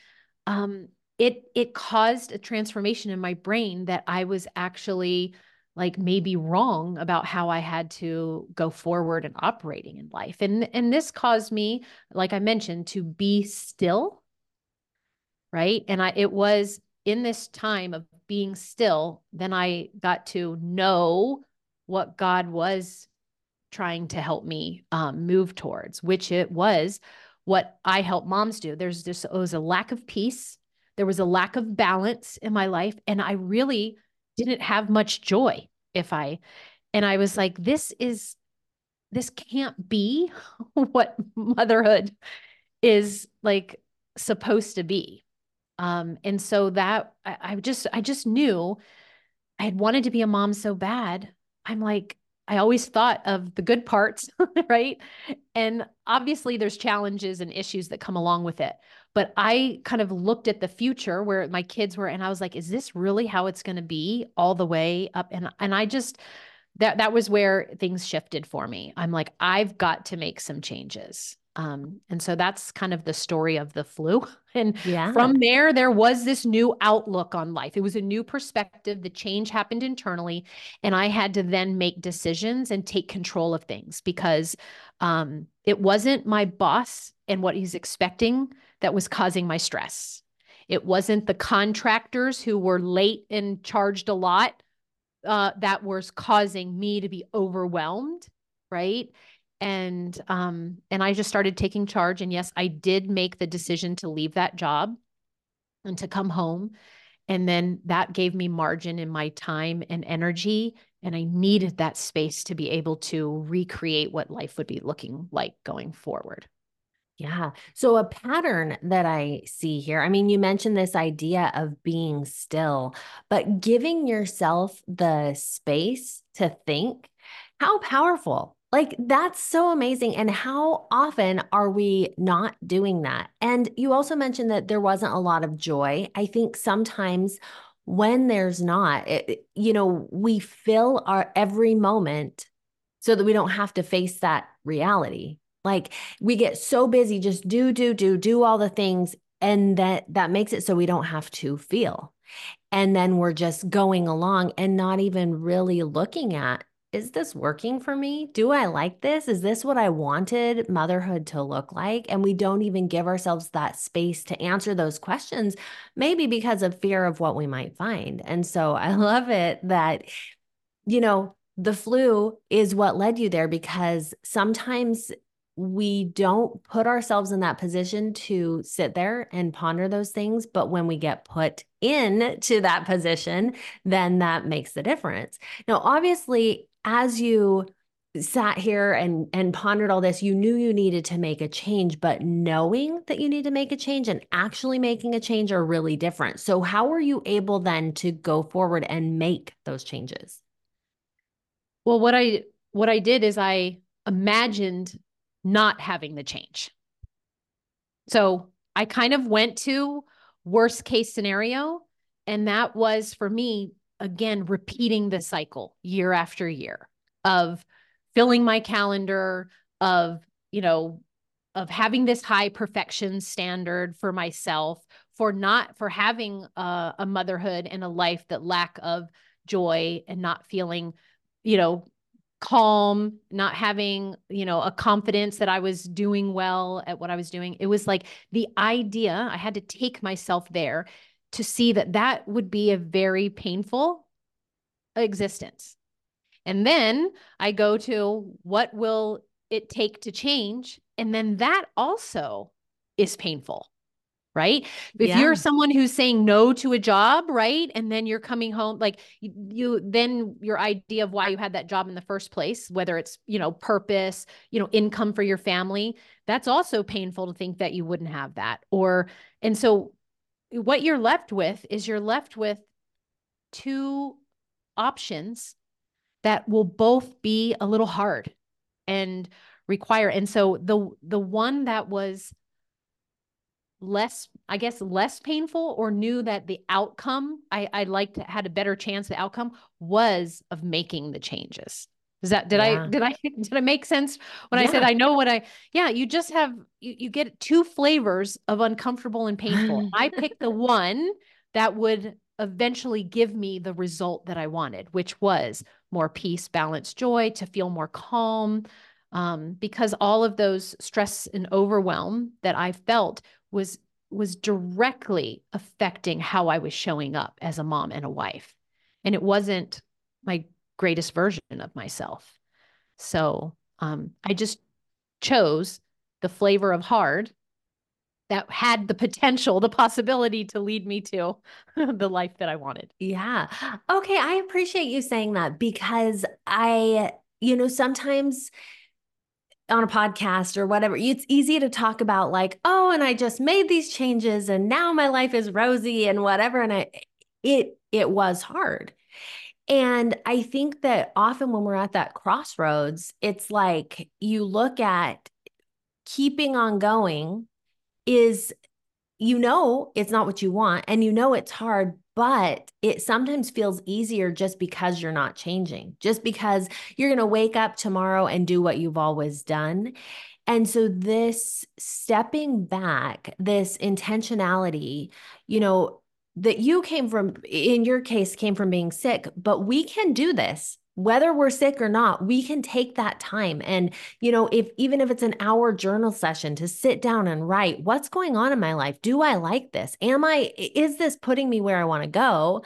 um 0.46 0.88
it 1.18 1.44
it 1.56 1.74
caused 1.74 2.32
a 2.32 2.38
transformation 2.38 3.12
in 3.12 3.20
my 3.20 3.34
brain 3.34 3.86
that 3.86 4.04
I 4.08 4.26
was 4.26 4.48
actually 4.56 5.34
like 5.76 5.98
maybe 5.98 6.36
wrong 6.36 6.98
about 6.98 7.26
how 7.26 7.50
I 7.50 7.60
had 7.60 7.92
to 7.92 8.48
go 8.56 8.70
forward 8.70 9.26
and 9.26 9.36
operating 9.38 9.98
in 9.98 10.10
life. 10.12 10.38
And 10.42 10.70
and 10.74 10.92
this 10.92 11.12
caused 11.12 11.52
me, 11.52 11.86
like 12.14 12.34
I 12.34 12.40
mentioned, 12.40 12.88
to 12.88 13.04
be 13.04 13.44
still. 13.44 14.24
Right? 15.54 15.84
And 15.88 16.02
I 16.02 16.14
it 16.16 16.32
was 16.32 16.80
in 17.06 17.24
this 17.24 17.48
time 17.48 17.94
of 17.94 18.06
being 18.28 18.56
still, 18.56 19.24
then 19.32 19.54
I 19.54 19.90
got 20.00 20.26
to 20.28 20.58
know 20.62 21.46
what 21.86 22.18
God 22.18 22.50
was 22.50 23.08
trying 23.72 24.10
to 24.10 24.22
help 24.22 24.44
me 24.44 24.84
um, 24.92 25.26
move 25.26 25.56
towards, 25.56 26.04
which 26.04 26.32
it 26.32 26.52
was 26.52 27.00
what 27.48 27.78
I 27.86 28.02
help 28.02 28.26
moms 28.26 28.60
do. 28.60 28.76
There's 28.76 29.04
just 29.04 29.24
it 29.24 29.32
was 29.32 29.54
a 29.54 29.60
lack 29.60 29.94
of 29.94 30.06
peace. 30.06 30.58
There 30.98 31.06
was 31.06 31.20
a 31.20 31.26
lack 31.26 31.56
of 31.56 31.78
balance 31.78 32.36
in 32.42 32.52
my 32.52 32.66
life. 32.66 33.00
And 33.08 33.22
I 33.22 33.32
really 33.32 33.96
didn't 34.36 34.62
have 34.62 34.90
much 34.90 35.22
joy 35.22 35.70
if 35.94 36.12
I, 36.12 36.40
and 36.94 37.06
I 37.06 37.16
was 37.16 37.38
like, 37.38 37.58
this 37.58 37.94
is, 38.00 38.36
this 39.14 39.30
can't 39.30 39.88
be 39.88 40.30
what 40.74 41.16
motherhood 41.38 42.14
is 42.82 43.30
like 43.44 43.80
supposed 44.18 44.76
to 44.76 44.84
be. 44.84 45.24
Um, 45.80 46.18
and 46.26 46.42
so 46.42 46.72
that 46.72 47.14
I, 47.24 47.38
I 47.40 47.56
just, 47.56 47.88
I 47.94 48.02
just 48.02 48.28
knew 48.28 48.78
I 49.58 49.64
had 49.64 49.80
wanted 49.80 50.04
to 50.04 50.12
be 50.12 50.22
a 50.22 50.28
mom 50.28 50.52
so 50.52 50.76
bad. 50.76 51.32
I'm 51.66 51.80
like, 51.80 52.18
I 52.48 52.58
always 52.58 52.86
thought 52.86 53.22
of 53.26 53.54
the 53.56 53.62
good 53.62 53.86
parts, 53.86 54.30
right? 54.70 54.98
And 55.56 55.86
obviously, 56.06 56.58
there's 56.58 56.78
challenges 56.78 57.42
and 57.42 57.52
issues 57.52 57.90
that 57.90 58.00
come 58.00 58.16
along 58.16 58.44
with 58.44 58.62
it. 58.62 58.76
But 59.14 59.34
I 59.36 59.82
kind 59.84 60.02
of 60.02 60.12
looked 60.12 60.48
at 60.48 60.62
the 60.62 60.68
future 60.68 61.24
where 61.24 61.48
my 61.48 61.64
kids 61.64 61.98
were, 61.98 62.08
and 62.08 62.24
I 62.24 62.30
was 62.30 62.40
like, 62.40 62.56
is 62.56 62.70
this 62.70 62.96
really 62.96 63.26
how 63.26 63.48
it's 63.48 63.64
going 63.64 63.76
to 63.76 63.82
be 63.82 64.28
all 64.38 64.56
the 64.56 64.66
way 64.66 65.10
up? 65.14 65.28
And, 65.32 65.50
and 65.60 65.74
I 65.74 65.86
just, 65.86 66.20
that, 66.78 67.00
that 67.00 67.14
was 67.14 67.30
where 67.30 67.70
things 67.80 68.08
shifted 68.08 68.46
for 68.46 68.68
me. 68.68 68.94
I'm 68.96 69.12
like, 69.12 69.34
I've 69.40 69.78
got 69.78 70.06
to 70.08 70.18
make 70.18 70.40
some 70.40 70.62
changes. 70.62 71.36
Um, 71.58 72.02
and 72.08 72.22
so 72.22 72.36
that's 72.36 72.72
kind 72.72 72.94
of 72.94 73.04
the 73.04 73.14
story 73.14 73.58
of 73.58 73.74
the 73.74 73.84
flu. 73.84 74.26
And 74.56 74.76
yeah. 74.86 75.12
from 75.12 75.36
there, 75.40 75.72
there 75.72 75.92
was 75.92 76.26
this 76.26 76.44
new 76.44 76.76
outlook 76.82 77.36
on 77.36 77.54
life. 77.54 77.78
It 77.78 77.82
was 77.82 77.96
a 77.96 78.02
new 78.02 78.24
perspective. 78.24 79.04
The 79.04 79.10
change 79.12 79.52
happened 79.52 79.84
internally. 79.84 80.46
And 80.82 80.96
I 80.96 81.10
had 81.10 81.36
to 81.36 81.44
then 81.44 81.78
make 81.78 82.02
decisions 82.02 82.72
and 82.72 82.84
take 82.84 83.08
control 83.08 83.54
of 83.54 83.66
things 83.66 84.02
because 84.02 84.56
um, 85.00 85.46
it 85.64 85.80
wasn't 85.80 86.26
my 86.26 86.46
boss 86.46 87.14
and 87.28 87.44
what 87.44 87.54
he's 87.54 87.76
expecting 87.76 88.48
that 88.82 88.96
was 88.96 89.08
causing 89.08 89.46
my 89.46 89.58
stress. 89.58 90.24
It 90.68 90.84
wasn't 90.84 91.28
the 91.28 91.36
contractors 91.36 92.42
who 92.42 92.58
were 92.58 92.80
late 92.80 93.28
and 93.30 93.64
charged 93.64 94.10
a 94.10 94.16
lot 94.16 94.64
uh, 95.24 95.52
that 95.60 95.84
was 95.84 96.10
causing 96.10 96.80
me 96.80 97.02
to 97.02 97.10
be 97.10 97.26
overwhelmed. 97.36 98.26
Right 98.72 99.12
and 99.60 100.20
um 100.28 100.78
and 100.92 101.04
I 101.04 101.14
just 101.14 101.30
started 101.30 101.58
taking 101.58 101.86
charge 101.86 102.22
and 102.22 102.32
yes 102.32 102.52
I 102.56 102.68
did 102.68 103.10
make 103.10 103.38
the 103.40 103.48
decision 103.48 103.96
to 103.98 104.10
leave 104.10 104.36
that 104.36 104.56
job 104.56 104.96
and 105.86 105.98
to 106.00 106.08
come 106.08 106.30
home 106.30 106.72
and 107.28 107.48
then 107.48 107.80
that 107.86 108.14
gave 108.14 108.34
me 108.34 108.48
margin 108.48 109.00
in 109.00 109.10
my 109.10 109.30
time 109.30 109.84
and 109.90 110.06
energy 110.06 110.76
and 111.04 111.16
I 111.16 111.24
needed 111.24 111.78
that 111.78 111.98
space 111.98 112.44
to 112.46 112.56
be 112.56 112.72
able 112.72 112.98
to 112.98 113.46
recreate 113.48 114.12
what 114.12 114.32
life 114.32 114.58
would 114.58 114.68
be 114.68 114.82
looking 114.82 115.30
like 115.32 115.54
going 115.64 115.94
forward. 115.94 116.48
Yeah. 117.18 117.52
So, 117.74 117.96
a 117.96 118.04
pattern 118.04 118.78
that 118.84 119.06
I 119.06 119.44
see 119.46 119.80
here, 119.80 120.02
I 120.02 120.10
mean, 120.10 120.30
you 120.30 120.38
mentioned 120.38 120.76
this 120.76 120.96
idea 120.96 121.52
of 121.56 121.82
being 121.82 122.26
still, 122.26 122.94
but 123.30 123.62
giving 123.62 124.06
yourself 124.06 124.82
the 124.88 125.34
space 125.34 126.22
to 126.36 126.56
think, 126.68 127.10
how 127.60 127.80
powerful 127.80 128.57
like, 128.72 128.96
that's 129.00 129.42
so 129.42 129.72
amazing. 129.72 130.16
And 130.16 130.30
how 130.30 130.88
often 130.92 131.42
are 131.52 131.70
we 131.70 132.14
not 132.18 132.56
doing 132.66 133.04
that? 133.04 133.30
And 133.40 133.70
you 133.78 133.94
also 133.94 134.16
mentioned 134.16 134.52
that 134.52 134.68
there 134.68 134.82
wasn't 134.82 135.14
a 135.14 135.20
lot 135.20 135.46
of 135.46 135.56
joy. 135.56 136.10
I 136.16 136.26
think 136.26 136.58
sometimes 136.58 137.40
when 137.86 138.28
there's 138.28 138.62
not, 138.62 139.08
it, 139.08 139.46
you 139.56 139.72
know, 139.72 140.08
we 140.12 140.40
fill 140.40 141.02
our 141.06 141.32
every 141.36 141.76
moment 141.76 142.48
so 143.00 143.16
that 143.16 143.24
we 143.24 143.32
don't 143.32 143.52
have 143.52 143.74
to 143.76 143.84
face 143.84 144.20
that 144.20 144.50
reality. 144.66 145.38
Like, 145.64 145.94
we 146.20 146.36
get 146.36 146.58
so 146.58 146.88
busy, 146.88 147.20
just 147.20 147.48
do, 147.48 147.72
do, 147.72 147.94
do, 147.94 148.18
do 148.18 148.44
all 148.44 148.58
the 148.58 148.70
things. 148.70 149.16
And 149.40 149.78
that 149.78 150.06
that 150.10 150.32
makes 150.32 150.52
it 150.52 150.64
so 150.64 150.76
we 150.76 150.88
don't 150.88 151.06
have 151.06 151.30
to 151.32 151.58
feel. 151.58 152.14
And 152.72 152.96
then 152.96 153.18
we're 153.18 153.34
just 153.34 153.70
going 153.70 154.08
along 154.08 154.54
and 154.58 154.76
not 154.76 155.00
even 155.00 155.40
really 155.40 155.84
looking 155.84 156.34
at 156.34 156.66
is 156.94 157.12
this 157.12 157.36
working 157.36 157.80
for 157.80 157.96
me? 157.96 158.30
Do 158.34 158.52
I 158.52 158.68
like 158.68 159.02
this? 159.02 159.28
Is 159.28 159.42
this 159.42 159.66
what 159.66 159.78
I 159.78 159.90
wanted 159.90 160.70
motherhood 160.70 161.28
to 161.28 161.44
look 161.44 161.74
like? 161.74 162.06
And 162.10 162.24
we 162.24 162.34
don't 162.34 162.62
even 162.62 162.88
give 162.88 163.08
ourselves 163.08 163.50
that 163.50 163.78
space 163.78 164.24
to 164.26 164.42
answer 164.42 164.74
those 164.74 164.98
questions, 164.98 165.56
maybe 165.96 166.28
because 166.28 166.64
of 166.64 166.80
fear 166.80 167.06
of 167.06 167.20
what 167.20 167.36
we 167.36 167.46
might 167.46 167.76
find. 167.76 168.22
And 168.26 168.46
so 168.46 168.74
I 168.74 168.96
love 168.96 169.30
it 169.30 169.60
that, 169.68 170.06
you 170.86 171.02
know, 171.02 171.36
the 171.58 171.74
flu 171.74 172.38
is 172.50 172.74
what 172.74 172.96
led 172.96 173.20
you 173.20 173.30
there 173.30 173.48
because 173.48 174.14
sometimes 174.24 175.12
we 175.58 176.04
don't 176.04 176.64
put 176.64 176.86
ourselves 176.86 177.32
in 177.32 177.40
that 177.40 177.58
position 177.58 178.14
to 178.14 178.62
sit 178.64 178.94
there 178.94 179.28
and 179.34 179.52
ponder 179.52 179.90
those 179.90 180.12
things. 180.12 180.46
But 180.46 180.70
when 180.70 180.86
we 180.86 180.98
get 180.98 181.26
put 181.26 181.64
in 181.82 182.40
to 182.42 182.62
that 182.62 182.86
position, 182.86 183.56
then 183.84 184.20
that 184.20 184.46
makes 184.46 184.74
the 184.74 184.84
difference. 184.84 185.40
Now, 185.68 185.80
obviously, 185.80 186.68
as 186.88 187.20
you 187.20 187.66
sat 188.22 188.58
here 188.58 188.94
and 188.94 189.28
and 189.34 189.54
pondered 189.54 189.92
all 189.92 190.02
this 190.02 190.24
you 190.24 190.34
knew 190.34 190.56
you 190.56 190.74
needed 190.74 191.06
to 191.06 191.20
make 191.20 191.42
a 191.42 191.48
change 191.48 192.00
but 192.00 192.22
knowing 192.22 193.00
that 193.06 193.20
you 193.20 193.30
need 193.30 193.44
to 193.44 193.52
make 193.52 193.72
a 193.72 193.76
change 193.76 194.08
and 194.08 194.26
actually 194.32 194.80
making 194.80 195.14
a 195.14 195.20
change 195.20 195.52
are 195.52 195.64
really 195.64 195.96
different. 195.96 196.40
So 196.40 196.62
how 196.62 196.88
were 196.88 197.00
you 197.00 197.22
able 197.26 197.60
then 197.60 197.92
to 197.96 198.12
go 198.12 198.42
forward 198.42 198.86
and 198.90 199.20
make 199.20 199.54
those 199.66 199.84
changes? 199.84 200.42
Well 201.86 202.00
what 202.00 202.16
i 202.16 202.44
what 202.72 202.90
i 202.90 203.00
did 203.00 203.24
is 203.24 203.38
i 203.38 203.78
imagined 204.08 204.98
not 205.44 205.80
having 205.80 206.16
the 206.16 206.24
change. 206.24 206.72
So 208.08 208.48
i 208.76 208.86
kind 208.86 209.14
of 209.14 209.28
went 209.28 209.58
to 209.60 210.06
worst 210.44 210.86
case 210.86 211.14
scenario 211.14 211.82
and 212.26 212.48
that 212.48 212.76
was 212.76 213.14
for 213.14 213.30
me 213.30 213.74
again 214.00 214.46
repeating 214.46 215.10
the 215.10 215.22
cycle 215.22 215.76
year 215.82 216.14
after 216.14 216.48
year 216.48 216.88
of 217.24 217.66
filling 218.14 218.44
my 218.44 218.60
calendar 218.60 219.50
of, 219.82 220.22
you 220.52 220.62
know, 220.62 221.02
of 221.56 221.70
having 221.72 222.06
this 222.06 222.22
high 222.22 222.50
perfection 222.50 223.20
standard 223.20 223.96
for 223.98 224.12
myself 224.12 224.86
for 225.18 225.34
not 225.34 225.76
for 225.76 225.90
having 225.90 226.46
a, 226.56 226.94
a 227.00 227.06
motherhood 227.06 227.66
and 227.66 227.84
a 227.84 227.88
life 227.88 228.24
that 228.30 228.44
lack 228.44 228.80
of 228.84 229.10
joy 229.48 230.04
and 230.08 230.22
not 230.22 230.46
feeling 230.46 230.94
you 231.44 231.58
know 231.58 231.84
calm 232.40 233.18
not 233.32 233.56
having 233.56 234.16
you 234.30 234.46
know 234.46 234.62
a 234.62 234.70
confidence 234.70 235.38
that 235.38 235.50
i 235.50 235.60
was 235.60 235.82
doing 235.82 236.34
well 236.34 236.84
at 236.86 237.00
what 237.00 237.10
i 237.10 237.16
was 237.16 237.32
doing. 237.32 237.56
It 237.60 237.66
was 237.66 237.88
like 237.88 238.04
the 238.32 238.48
idea 238.58 239.28
i 239.32 239.38
had 239.38 239.56
to 239.56 239.62
take 239.62 240.04
myself 240.04 240.48
there 240.50 240.86
to 241.34 241.44
see 241.44 241.74
that 241.74 241.94
that 241.94 242.28
would 242.28 242.50
be 242.50 242.72
a 242.72 242.78
very 242.78 243.30
painful 243.30 244.06
existence 244.96 245.78
and 246.48 246.66
then 246.66 247.12
I 247.42 247.52
go 247.52 247.78
to 247.78 248.34
what 248.44 248.74
will 248.74 249.20
it 249.50 249.70
take 249.70 250.02
to 250.04 250.14
change? 250.14 250.80
And 250.98 251.14
then 251.14 251.38
that 251.38 251.66
also 251.76 252.52
is 252.96 253.18
painful, 253.18 253.70
right? 254.34 254.66
If 254.98 255.10
yeah. 255.10 255.20
you're 255.20 255.36
someone 255.36 255.72
who's 255.72 255.92
saying 255.92 256.24
no 256.24 256.54
to 256.54 256.72
a 256.72 256.80
job, 256.80 257.26
right? 257.28 257.70
And 257.76 257.92
then 257.92 258.06
you're 258.06 258.22
coming 258.22 258.54
home, 258.54 258.80
like 258.80 259.02
you, 259.20 259.34
you, 259.50 259.82
then 259.84 260.38
your 260.40 260.58
idea 260.58 261.04
of 261.04 261.12
why 261.12 261.28
you 261.28 261.38
had 261.38 261.52
that 261.52 261.68
job 261.68 261.90
in 261.90 261.96
the 261.96 262.02
first 262.02 262.32
place, 262.32 262.72
whether 262.72 262.98
it's, 262.98 263.18
you 263.28 263.40
know, 263.40 263.52
purpose, 263.52 264.26
you 264.50 264.62
know, 264.62 264.70
income 264.72 265.12
for 265.12 265.24
your 265.24 265.38
family, 265.38 265.98
that's 266.28 266.48
also 266.48 266.82
painful 266.82 267.28
to 267.28 267.38
think 267.38 267.58
that 267.58 267.74
you 267.74 267.84
wouldn't 267.84 268.10
have 268.10 268.36
that. 268.36 268.62
Or, 268.72 269.10
and 269.42 269.58
so 269.58 269.92
what 270.52 270.82
you're 270.82 270.98
left 270.98 271.32
with 271.32 271.66
is 271.70 271.88
you're 271.88 272.00
left 272.00 272.38
with 272.38 272.60
two 273.52 274.16
options 274.76 275.56
that 276.24 276.48
will 276.48 276.64
both 276.64 277.22
be 277.22 277.56
a 277.60 277.66
little 277.66 277.88
hard 277.88 278.34
and 278.88 279.28
require 279.68 280.10
and 280.10 280.30
so 280.30 280.58
the 280.62 280.90
the 281.04 281.20
one 281.20 281.66
that 281.66 281.90
was 281.90 282.34
less 283.80 284.28
i 284.48 284.58
guess 284.58 284.82
less 284.82 285.20
painful 285.20 285.76
or 285.78 285.92
knew 285.92 286.22
that 286.22 286.48
the 286.48 286.60
outcome 286.70 287.42
i 287.52 287.68
i 287.74 287.84
liked 287.84 288.18
had 288.18 288.46
a 288.46 288.50
better 288.50 288.76
chance 288.76 289.08
the 289.08 289.20
outcome 289.20 289.52
was 289.80 290.42
of 290.50 290.64
making 290.64 291.12
the 291.12 291.20
changes 291.20 291.88
is 292.24 292.32
that 292.32 292.50
did 292.50 292.58
yeah. 292.58 292.84
i 292.84 292.88
did 292.88 293.02
i 293.02 293.16
did 293.24 293.54
i 293.54 293.60
make 293.60 293.86
sense 293.86 294.18
when 294.50 294.62
yeah. 294.62 294.68
i 294.68 294.72
said 294.72 294.84
i 294.84 294.94
know 294.94 295.14
what 295.14 295.28
i 295.28 295.42
yeah 295.74 295.90
you 295.90 296.06
just 296.06 296.32
have 296.32 296.54
you, 296.80 296.96
you 296.98 297.10
get 297.10 297.40
two 297.40 297.64
flavors 297.64 298.38
of 298.48 298.60
uncomfortable 298.60 299.28
and 299.28 299.38
painful 299.38 299.90
i 299.94 300.10
picked 300.10 300.40
the 300.40 300.50
one 300.50 301.10
that 301.54 301.76
would 301.76 302.16
eventually 302.40 303.04
give 303.04 303.34
me 303.34 303.60
the 303.60 303.74
result 303.74 304.26
that 304.28 304.38
i 304.38 304.48
wanted 304.48 304.88
which 304.92 305.20
was 305.22 305.64
more 305.92 306.10
peace, 306.10 306.48
balance, 306.48 306.94
joy, 306.94 307.32
to 307.32 307.46
feel 307.46 307.70
more 307.70 307.88
calm. 307.88 308.64
Um, 309.14 309.54
because 309.54 309.96
all 310.02 310.26
of 310.26 310.36
those 310.36 310.76
stress 310.82 311.28
and 311.34 311.48
overwhelm 311.52 312.34
that 312.44 312.58
I 312.58 312.74
felt 312.74 313.22
was 313.52 313.80
was 314.10 314.36
directly 314.36 315.44
affecting 315.52 316.20
how 316.20 316.48
I 316.48 316.60
was 316.60 316.74
showing 316.74 317.16
up 317.16 317.38
as 317.42 317.60
a 317.60 317.64
mom 317.64 317.92
and 317.92 318.06
a 318.06 318.10
wife. 318.10 318.54
And 319.04 319.16
it 319.16 319.22
wasn't 319.22 319.82
my 320.26 320.46
greatest 320.78 321.14
version 321.14 321.42
of 321.60 321.76
myself. 321.76 322.40
So 322.98 323.56
um, 323.80 324.12
I 324.24 324.34
just 324.34 324.60
chose 325.22 325.80
the 326.22 326.30
flavor 326.30 326.72
of 326.72 326.82
hard 326.82 327.32
that 328.30 328.50
had 328.52 328.88
the 328.88 328.94
potential, 328.94 329.60
the 329.60 329.70
possibility 329.70 330.46
to 330.46 330.60
lead 330.60 330.86
me 330.86 331.02
to 331.02 331.38
the 331.76 332.10
life 332.10 332.32
that 332.40 332.50
I 332.50 332.58
wanted. 332.58 332.92
Yeah. 333.00 333.48
Okay. 333.90 334.18
I 334.18 334.34
appreciate 334.46 334.88
you 334.88 335.02
saying 335.02 335.34
that 335.34 335.60
because 335.60 336.26
I, 336.46 337.14
you 337.40 337.56
know, 337.56 337.68
sometimes 337.68 338.52
on 339.70 339.84
a 339.84 339.88
podcast 339.88 340.58
or 340.58 340.66
whatever, 340.68 340.96
it's 340.98 341.26
easy 341.28 341.60
to 341.60 341.70
talk 341.70 342.02
about 342.02 342.32
like, 342.32 342.60
oh, 342.66 342.92
and 342.92 343.04
I 343.04 343.14
just 343.14 343.40
made 343.40 343.70
these 343.70 343.94
changes 343.94 344.50
and 344.50 344.68
now 344.68 344.94
my 344.94 345.08
life 345.08 345.34
is 345.34 345.52
rosy 345.52 346.08
and 346.08 346.22
whatever. 346.22 346.62
And 346.62 346.74
I, 346.74 346.92
it, 347.44 347.78
it 347.92 348.10
was 348.10 348.42
hard. 348.42 348.94
And 349.68 350.16
I 350.26 350.44
think 350.44 350.82
that 350.82 351.12
often 351.16 351.52
when 351.52 351.64
we're 351.64 351.76
at 351.76 351.94
that 351.94 352.14
crossroads, 352.14 353.14
it's 353.22 353.52
like 353.52 354.10
you 354.20 354.46
look 354.46 354.80
at 354.80 355.30
keeping 356.06 356.56
on 356.56 356.80
going 356.80 357.48
is 358.06 358.54
you 359.20 359.38
know 359.38 359.92
it's 359.96 360.12
not 360.12 360.26
what 360.26 360.42
you 360.42 360.52
want 360.52 360.86
and 360.88 361.04
you 361.04 361.12
know 361.12 361.34
it's 361.34 361.52
hard 361.52 361.98
but 362.16 362.72
it 362.82 363.02
sometimes 363.02 363.50
feels 363.50 363.82
easier 363.86 364.32
just 364.32 364.58
because 364.58 365.02
you're 365.02 365.12
not 365.12 365.36
changing 365.36 365.96
just 366.00 366.24
because 366.24 366.70
you're 366.96 367.10
going 367.10 367.20
to 367.20 367.26
wake 367.26 367.56
up 367.56 367.76
tomorrow 367.76 368.26
and 368.26 368.48
do 368.48 368.62
what 368.62 368.80
you've 368.80 368.98
always 368.98 369.44
done. 369.44 369.94
And 370.48 370.68
so 370.68 370.88
this 370.88 371.66
stepping 371.78 372.66
back 372.66 373.36
this 373.38 373.78
intentionality 373.78 375.10
you 375.46 375.60
know 375.60 376.02
that 376.38 376.60
you 376.60 376.82
came 376.84 377.10
from 377.10 377.34
in 377.44 377.84
your 377.84 378.00
case 378.00 378.36
came 378.36 378.56
from 378.56 378.70
being 378.70 378.92
sick 378.92 379.28
but 379.36 379.62
we 379.62 379.84
can 379.84 380.14
do 380.14 380.34
this. 380.34 380.78
Whether 380.94 381.32
we're 381.32 381.52
sick 381.52 381.80
or 381.80 381.90
not 381.90 382.26
we 382.26 382.42
can 382.42 382.62
take 382.62 382.96
that 382.96 383.20
time. 383.20 383.62
And 383.66 383.94
you 384.20 384.32
know 384.32 384.48
if 384.52 384.70
even 384.78 385.02
if 385.02 385.10
it's 385.10 385.24
an 385.24 385.36
hour 385.40 385.74
journal 385.74 386.12
session 386.12 386.56
to 386.58 386.68
sit 386.68 387.02
down 387.02 387.28
and 387.28 387.48
write 387.48 387.84
what's 387.84 388.10
going 388.10 388.38
on 388.38 388.52
in 388.52 388.60
my 388.60 388.74
life? 388.74 389.02
Do 389.02 389.22
i 389.22 389.36
like 389.36 389.72
this? 389.72 389.96
Am 390.02 390.24
i 390.24 390.52
is 390.58 390.98
this 390.98 391.18
putting 391.18 391.50
me 391.50 391.60
where 391.60 391.78
i 391.78 391.86
want 391.86 392.04
to 392.04 392.10
go? 392.10 392.64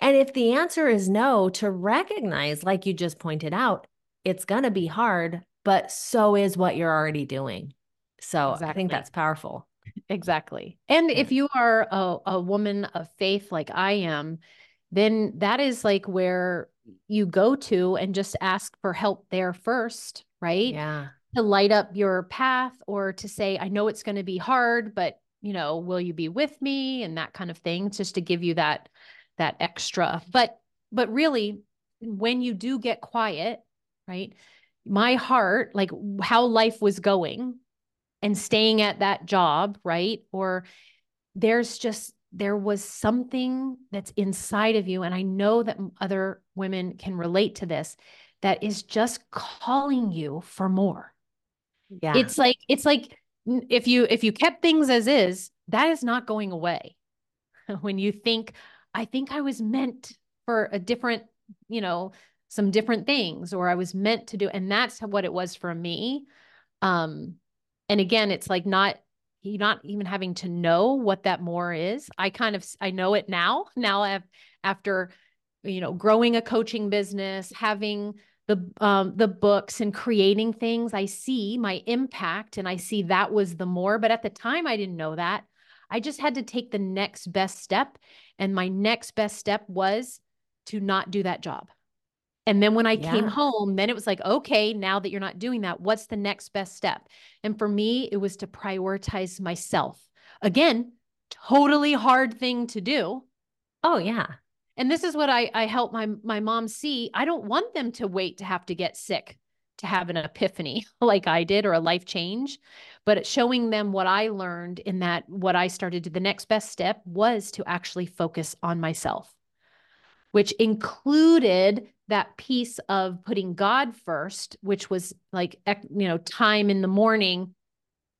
And 0.00 0.16
if 0.16 0.32
the 0.32 0.52
answer 0.54 0.88
is 0.88 1.08
no 1.08 1.48
to 1.50 1.70
recognize 1.70 2.64
like 2.64 2.86
you 2.86 2.92
just 2.92 3.18
pointed 3.18 3.54
out 3.54 3.86
it's 4.24 4.44
going 4.44 4.62
to 4.64 4.70
be 4.70 4.86
hard 4.86 5.42
but 5.64 5.92
so 5.92 6.34
is 6.34 6.56
what 6.56 6.76
you're 6.76 6.90
already 6.90 7.24
doing. 7.24 7.72
So 8.20 8.52
exactly. 8.52 8.70
i 8.70 8.74
think 8.74 8.90
that's 8.90 9.10
powerful 9.10 9.66
exactly 10.08 10.78
and 10.88 11.10
yeah. 11.10 11.16
if 11.16 11.32
you 11.32 11.48
are 11.54 11.86
a, 11.90 12.16
a 12.26 12.40
woman 12.40 12.84
of 12.86 13.08
faith 13.18 13.50
like 13.50 13.70
i 13.72 13.92
am 13.92 14.38
then 14.92 15.32
that 15.38 15.58
is 15.58 15.84
like 15.84 16.06
where 16.06 16.68
you 17.08 17.26
go 17.26 17.56
to 17.56 17.96
and 17.96 18.14
just 18.14 18.36
ask 18.40 18.76
for 18.80 18.92
help 18.92 19.26
there 19.30 19.52
first, 19.52 20.24
right? 20.40 20.72
Yeah. 20.72 21.08
To 21.36 21.42
light 21.42 21.72
up 21.72 21.90
your 21.94 22.24
path 22.24 22.74
or 22.86 23.14
to 23.14 23.28
say, 23.28 23.58
I 23.58 23.68
know 23.68 23.88
it's 23.88 24.02
going 24.02 24.16
to 24.16 24.22
be 24.22 24.36
hard, 24.36 24.94
but 24.94 25.18
you 25.40 25.52
know, 25.52 25.78
will 25.78 26.00
you 26.00 26.12
be 26.12 26.28
with 26.28 26.60
me 26.60 27.02
and 27.02 27.18
that 27.18 27.32
kind 27.32 27.50
of 27.50 27.58
thing, 27.58 27.90
just 27.90 28.14
to 28.14 28.20
give 28.20 28.44
you 28.44 28.54
that 28.54 28.88
that 29.38 29.56
extra. 29.58 30.22
But 30.30 30.58
but 30.92 31.12
really, 31.12 31.62
when 32.00 32.42
you 32.42 32.54
do 32.54 32.78
get 32.78 33.00
quiet, 33.00 33.60
right? 34.06 34.34
My 34.84 35.14
heart, 35.14 35.74
like 35.74 35.90
how 36.20 36.44
life 36.44 36.82
was 36.82 37.00
going 37.00 37.58
and 38.22 38.36
staying 38.36 38.80
at 38.82 39.00
that 39.00 39.26
job, 39.26 39.78
right? 39.84 40.20
Or 40.32 40.64
there's 41.34 41.78
just 41.78 42.14
there 42.32 42.56
was 42.56 42.82
something 42.82 43.76
that's 43.90 44.10
inside 44.12 44.76
of 44.76 44.88
you 44.88 45.02
and 45.02 45.14
i 45.14 45.20
know 45.20 45.62
that 45.62 45.76
other 46.00 46.40
women 46.54 46.94
can 46.96 47.14
relate 47.14 47.56
to 47.56 47.66
this 47.66 47.94
that 48.42 48.62
is 48.62 48.82
just 48.82 49.30
calling 49.30 50.12
you 50.12 50.42
for 50.44 50.68
more. 50.68 51.14
Yeah. 52.02 52.16
It's 52.16 52.36
like 52.36 52.58
it's 52.68 52.84
like 52.84 53.16
if 53.46 53.88
you 53.88 54.06
if 54.08 54.22
you 54.24 54.32
kept 54.32 54.62
things 54.62 54.90
as 54.90 55.06
is 55.06 55.50
that 55.68 55.88
is 55.88 56.04
not 56.04 56.26
going 56.26 56.52
away. 56.52 56.96
When 57.80 57.98
you 57.98 58.12
think 58.12 58.52
i 58.94 59.06
think 59.06 59.32
i 59.32 59.40
was 59.40 59.62
meant 59.62 60.12
for 60.44 60.68
a 60.72 60.78
different 60.78 61.22
you 61.68 61.80
know 61.80 62.12
some 62.48 62.70
different 62.70 63.06
things 63.06 63.54
or 63.54 63.70
i 63.70 63.74
was 63.74 63.94
meant 63.94 64.26
to 64.26 64.36
do 64.36 64.48
and 64.48 64.70
that's 64.70 65.00
what 65.00 65.24
it 65.24 65.32
was 65.32 65.54
for 65.54 65.74
me. 65.74 66.26
Um 66.82 67.36
and 67.92 68.00
again 68.00 68.30
it's 68.30 68.48
like 68.48 68.64
not 68.64 68.96
you 69.42 69.58
not 69.58 69.84
even 69.84 70.06
having 70.06 70.34
to 70.34 70.48
know 70.48 70.94
what 70.94 71.24
that 71.24 71.42
more 71.42 71.72
is. 71.72 72.08
I 72.16 72.30
kind 72.30 72.56
of 72.56 72.64
I 72.80 72.90
know 72.90 73.14
it 73.14 73.28
now. 73.28 73.66
Now 73.76 74.02
I've 74.02 74.22
after 74.64 75.10
you 75.62 75.80
know 75.80 75.92
growing 75.92 76.34
a 76.34 76.42
coaching 76.42 76.88
business, 76.88 77.52
having 77.54 78.14
the 78.48 78.70
um 78.80 79.12
the 79.16 79.28
books 79.28 79.80
and 79.80 79.94
creating 79.94 80.52
things 80.52 80.92
i 80.92 81.06
see 81.06 81.56
my 81.56 81.80
impact 81.86 82.58
and 82.58 82.68
i 82.68 82.74
see 82.74 83.04
that 83.04 83.32
was 83.32 83.54
the 83.54 83.66
more 83.66 84.00
but 84.00 84.10
at 84.10 84.24
the 84.24 84.30
time 84.30 84.66
i 84.66 84.76
didn't 84.76 84.96
know 84.96 85.14
that 85.14 85.44
i 85.88 86.00
just 86.00 86.20
had 86.20 86.34
to 86.34 86.42
take 86.42 86.72
the 86.72 86.78
next 86.78 87.30
best 87.30 87.62
step 87.62 87.96
and 88.40 88.52
my 88.52 88.66
next 88.66 89.12
best 89.12 89.36
step 89.36 89.62
was 89.68 90.18
to 90.66 90.80
not 90.80 91.12
do 91.12 91.22
that 91.22 91.40
job 91.40 91.68
and 92.46 92.62
then 92.62 92.74
when 92.74 92.86
I 92.86 92.92
yeah. 92.92 93.10
came 93.10 93.28
home, 93.28 93.76
then 93.76 93.88
it 93.88 93.94
was 93.94 94.06
like, 94.06 94.20
okay, 94.20 94.74
now 94.74 94.98
that 94.98 95.10
you're 95.10 95.20
not 95.20 95.38
doing 95.38 95.60
that, 95.60 95.80
what's 95.80 96.06
the 96.06 96.16
next 96.16 96.52
best 96.52 96.76
step? 96.76 97.08
And 97.44 97.56
for 97.56 97.68
me, 97.68 98.08
it 98.10 98.16
was 98.16 98.36
to 98.38 98.46
prioritize 98.46 99.40
myself. 99.40 100.00
Again, 100.40 100.92
totally 101.30 101.92
hard 101.92 102.38
thing 102.38 102.66
to 102.68 102.80
do. 102.80 103.24
Oh, 103.84 103.98
yeah. 103.98 104.26
And 104.76 104.90
this 104.90 105.04
is 105.04 105.14
what 105.14 105.30
I, 105.30 105.50
I 105.54 105.66
help 105.66 105.92
my, 105.92 106.08
my 106.24 106.40
mom 106.40 106.66
see. 106.66 107.10
I 107.14 107.24
don't 107.24 107.44
want 107.44 107.74
them 107.74 107.92
to 107.92 108.08
wait 108.08 108.38
to 108.38 108.44
have 108.44 108.66
to 108.66 108.74
get 108.74 108.96
sick 108.96 109.38
to 109.78 109.86
have 109.86 110.10
an 110.10 110.16
epiphany 110.16 110.86
like 111.00 111.26
I 111.26 111.44
did 111.44 111.66
or 111.66 111.72
a 111.72 111.80
life 111.80 112.04
change, 112.04 112.58
but 113.04 113.26
showing 113.26 113.70
them 113.70 113.92
what 113.92 114.06
I 114.06 114.28
learned 114.28 114.78
in 114.78 115.00
that, 115.00 115.28
what 115.28 115.56
I 115.56 115.66
started 115.66 116.04
to 116.04 116.10
the 116.10 116.20
next 116.20 116.46
best 116.46 116.70
step 116.70 117.02
was 117.04 117.50
to 117.52 117.68
actually 117.68 118.06
focus 118.06 118.56
on 118.62 118.80
myself, 118.80 119.32
which 120.32 120.52
included 120.52 121.88
that 122.08 122.36
piece 122.36 122.78
of 122.88 123.24
putting 123.24 123.54
God 123.54 123.94
first, 123.96 124.56
which 124.60 124.90
was 124.90 125.14
like, 125.32 125.60
you 125.66 126.08
know, 126.08 126.18
time 126.18 126.68
in 126.68 126.82
the 126.82 126.88
morning 126.88 127.54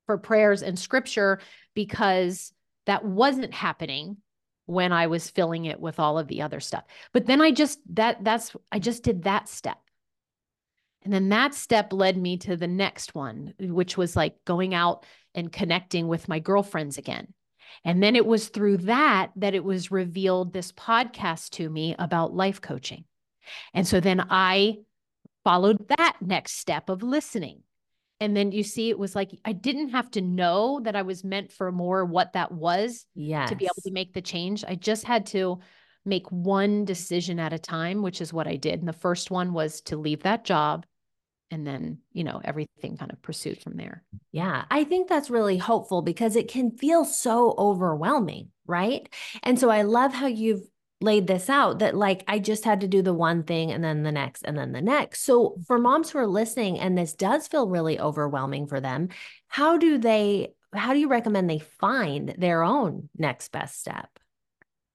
for 0.07 0.16
prayers 0.16 0.62
and 0.62 0.78
scripture, 0.78 1.40
because 1.75 2.52
that 2.87 3.04
wasn't 3.04 3.52
happening 3.52 4.16
when 4.66 4.92
I 4.92 5.09
was 5.09 5.28
filling 5.28 5.64
it 5.64 5.81
with 5.81 5.99
all 5.99 6.19
of 6.19 6.28
the 6.28 6.42
other 6.42 6.61
stuff. 6.61 6.85
But 7.12 7.26
then 7.26 7.40
I 7.40 7.50
just, 7.50 7.81
that, 7.95 8.23
that's, 8.23 8.54
I 8.71 8.78
just 8.78 9.02
did 9.02 9.25
that 9.25 9.49
step. 9.49 9.78
And 11.04 11.12
then 11.12 11.31
that 11.31 11.54
step 11.54 11.92
led 11.92 12.16
me 12.16 12.37
to 12.38 12.57
the 12.57 12.69
next 12.69 13.14
one, 13.14 13.54
which 13.59 13.97
was 13.97 14.14
like 14.14 14.37
going 14.45 14.73
out 14.73 15.04
and 15.35 15.50
connecting 15.50 16.07
with 16.07 16.28
my 16.28 16.38
girlfriends 16.38 16.97
again. 16.97 17.35
And 17.85 18.02
then 18.02 18.17
it 18.17 18.26
was 18.26 18.49
through 18.49 18.79
that 18.79 19.31
that 19.37 19.55
it 19.55 19.64
was 19.64 19.91
revealed 19.91 20.52
this 20.52 20.73
podcast 20.73 21.50
to 21.50 21.69
me 21.69 21.95
about 21.99 22.35
life 22.35 22.61
coaching. 22.61 23.05
And 23.75 23.87
so 23.87 24.00
then 24.00 24.25
I 24.31 24.76
followed 25.45 25.88
that 25.88 26.17
next 26.21 26.59
step 26.59 26.88
of 26.88 27.02
listening. 27.02 27.62
And 28.21 28.37
then 28.37 28.52
you 28.52 28.62
see, 28.62 28.88
it 28.88 28.99
was 28.99 29.17
like 29.17 29.37
I 29.45 29.52
didn't 29.52 29.88
have 29.88 30.11
to 30.12 30.21
know 30.21 30.81
that 30.85 30.95
I 30.95 31.02
was 31.02 31.25
meant 31.25 31.50
for 31.50 31.73
more 31.73 32.05
what 32.05 32.35
that 32.35 32.52
was 32.52 33.05
yes. 33.14 33.49
to 33.49 33.57
be 33.57 33.64
able 33.64 33.83
to 33.83 33.91
make 33.91 34.12
the 34.14 34.23
change. 34.23 34.64
I 34.67 34.76
just 34.76 35.05
had 35.05 35.26
to 35.26 35.59
make 36.05 36.31
one 36.31 36.85
decision 36.85 37.41
at 37.41 37.52
a 37.52 37.59
time, 37.59 38.02
which 38.02 38.21
is 38.21 38.33
what 38.33 38.47
I 38.47 38.57
did. 38.57 38.79
And 38.79 38.88
the 38.88 38.93
first 38.93 39.31
one 39.31 39.52
was 39.52 39.81
to 39.83 39.97
leave 39.97 40.23
that 40.23 40.45
job. 40.45 40.87
And 41.53 41.67
then, 41.67 41.99
you 42.13 42.25
know, 42.25 42.41
everything 42.43 42.97
kind 42.97 43.13
of 43.13 43.21
pursued 43.23 43.61
from 43.61 43.77
there. 43.77 44.03
Yeah. 44.33 44.65
I 44.71 44.85
think 44.85 45.09
that's 45.09 45.31
really 45.31 45.59
hopeful 45.59 46.01
because 46.01 46.35
it 46.35 46.49
can 46.49 46.71
feel 46.73 47.05
so 47.05 47.55
overwhelming. 47.59 48.49
Right. 48.67 49.09
And 49.43 49.61
so 49.61 49.69
I 49.69 49.83
love 49.83 50.15
how 50.15 50.27
you've 50.27 50.63
laid 51.03 51.27
this 51.27 51.51
out 51.51 51.81
that 51.81 51.95
like 51.95 52.25
I 52.27 52.39
just 52.39 52.65
had 52.65 52.81
to 52.81 52.89
do 52.89 53.03
the 53.03 53.13
one 53.13 53.43
thing 53.43 53.71
and 53.71 53.85
then 53.85 54.03
the 54.03 54.13
next 54.13 54.43
and 54.45 54.57
then 54.57 54.73
the 54.73 54.81
next. 54.81 55.25
So 55.25 55.57
for 55.67 55.79
moms 55.79 56.11
who 56.11 56.19
are 56.19 56.27
listening 56.27 56.79
and 56.79 56.97
this 56.97 57.13
does 57.13 57.49
feel 57.49 57.69
really 57.69 58.01
overwhelming 58.01 58.67
for 58.67 58.81
them, 58.81 59.11
how 59.49 59.77
do 59.77 59.99
they 59.99 60.55
how 60.73 60.95
do 60.95 61.01
you 61.01 61.09
recommend 61.09 61.51
they 61.51 61.59
find 61.59 62.35
their 62.39 62.63
own 62.63 63.11
next 63.19 63.53
best 63.53 63.79
step? 63.79 64.09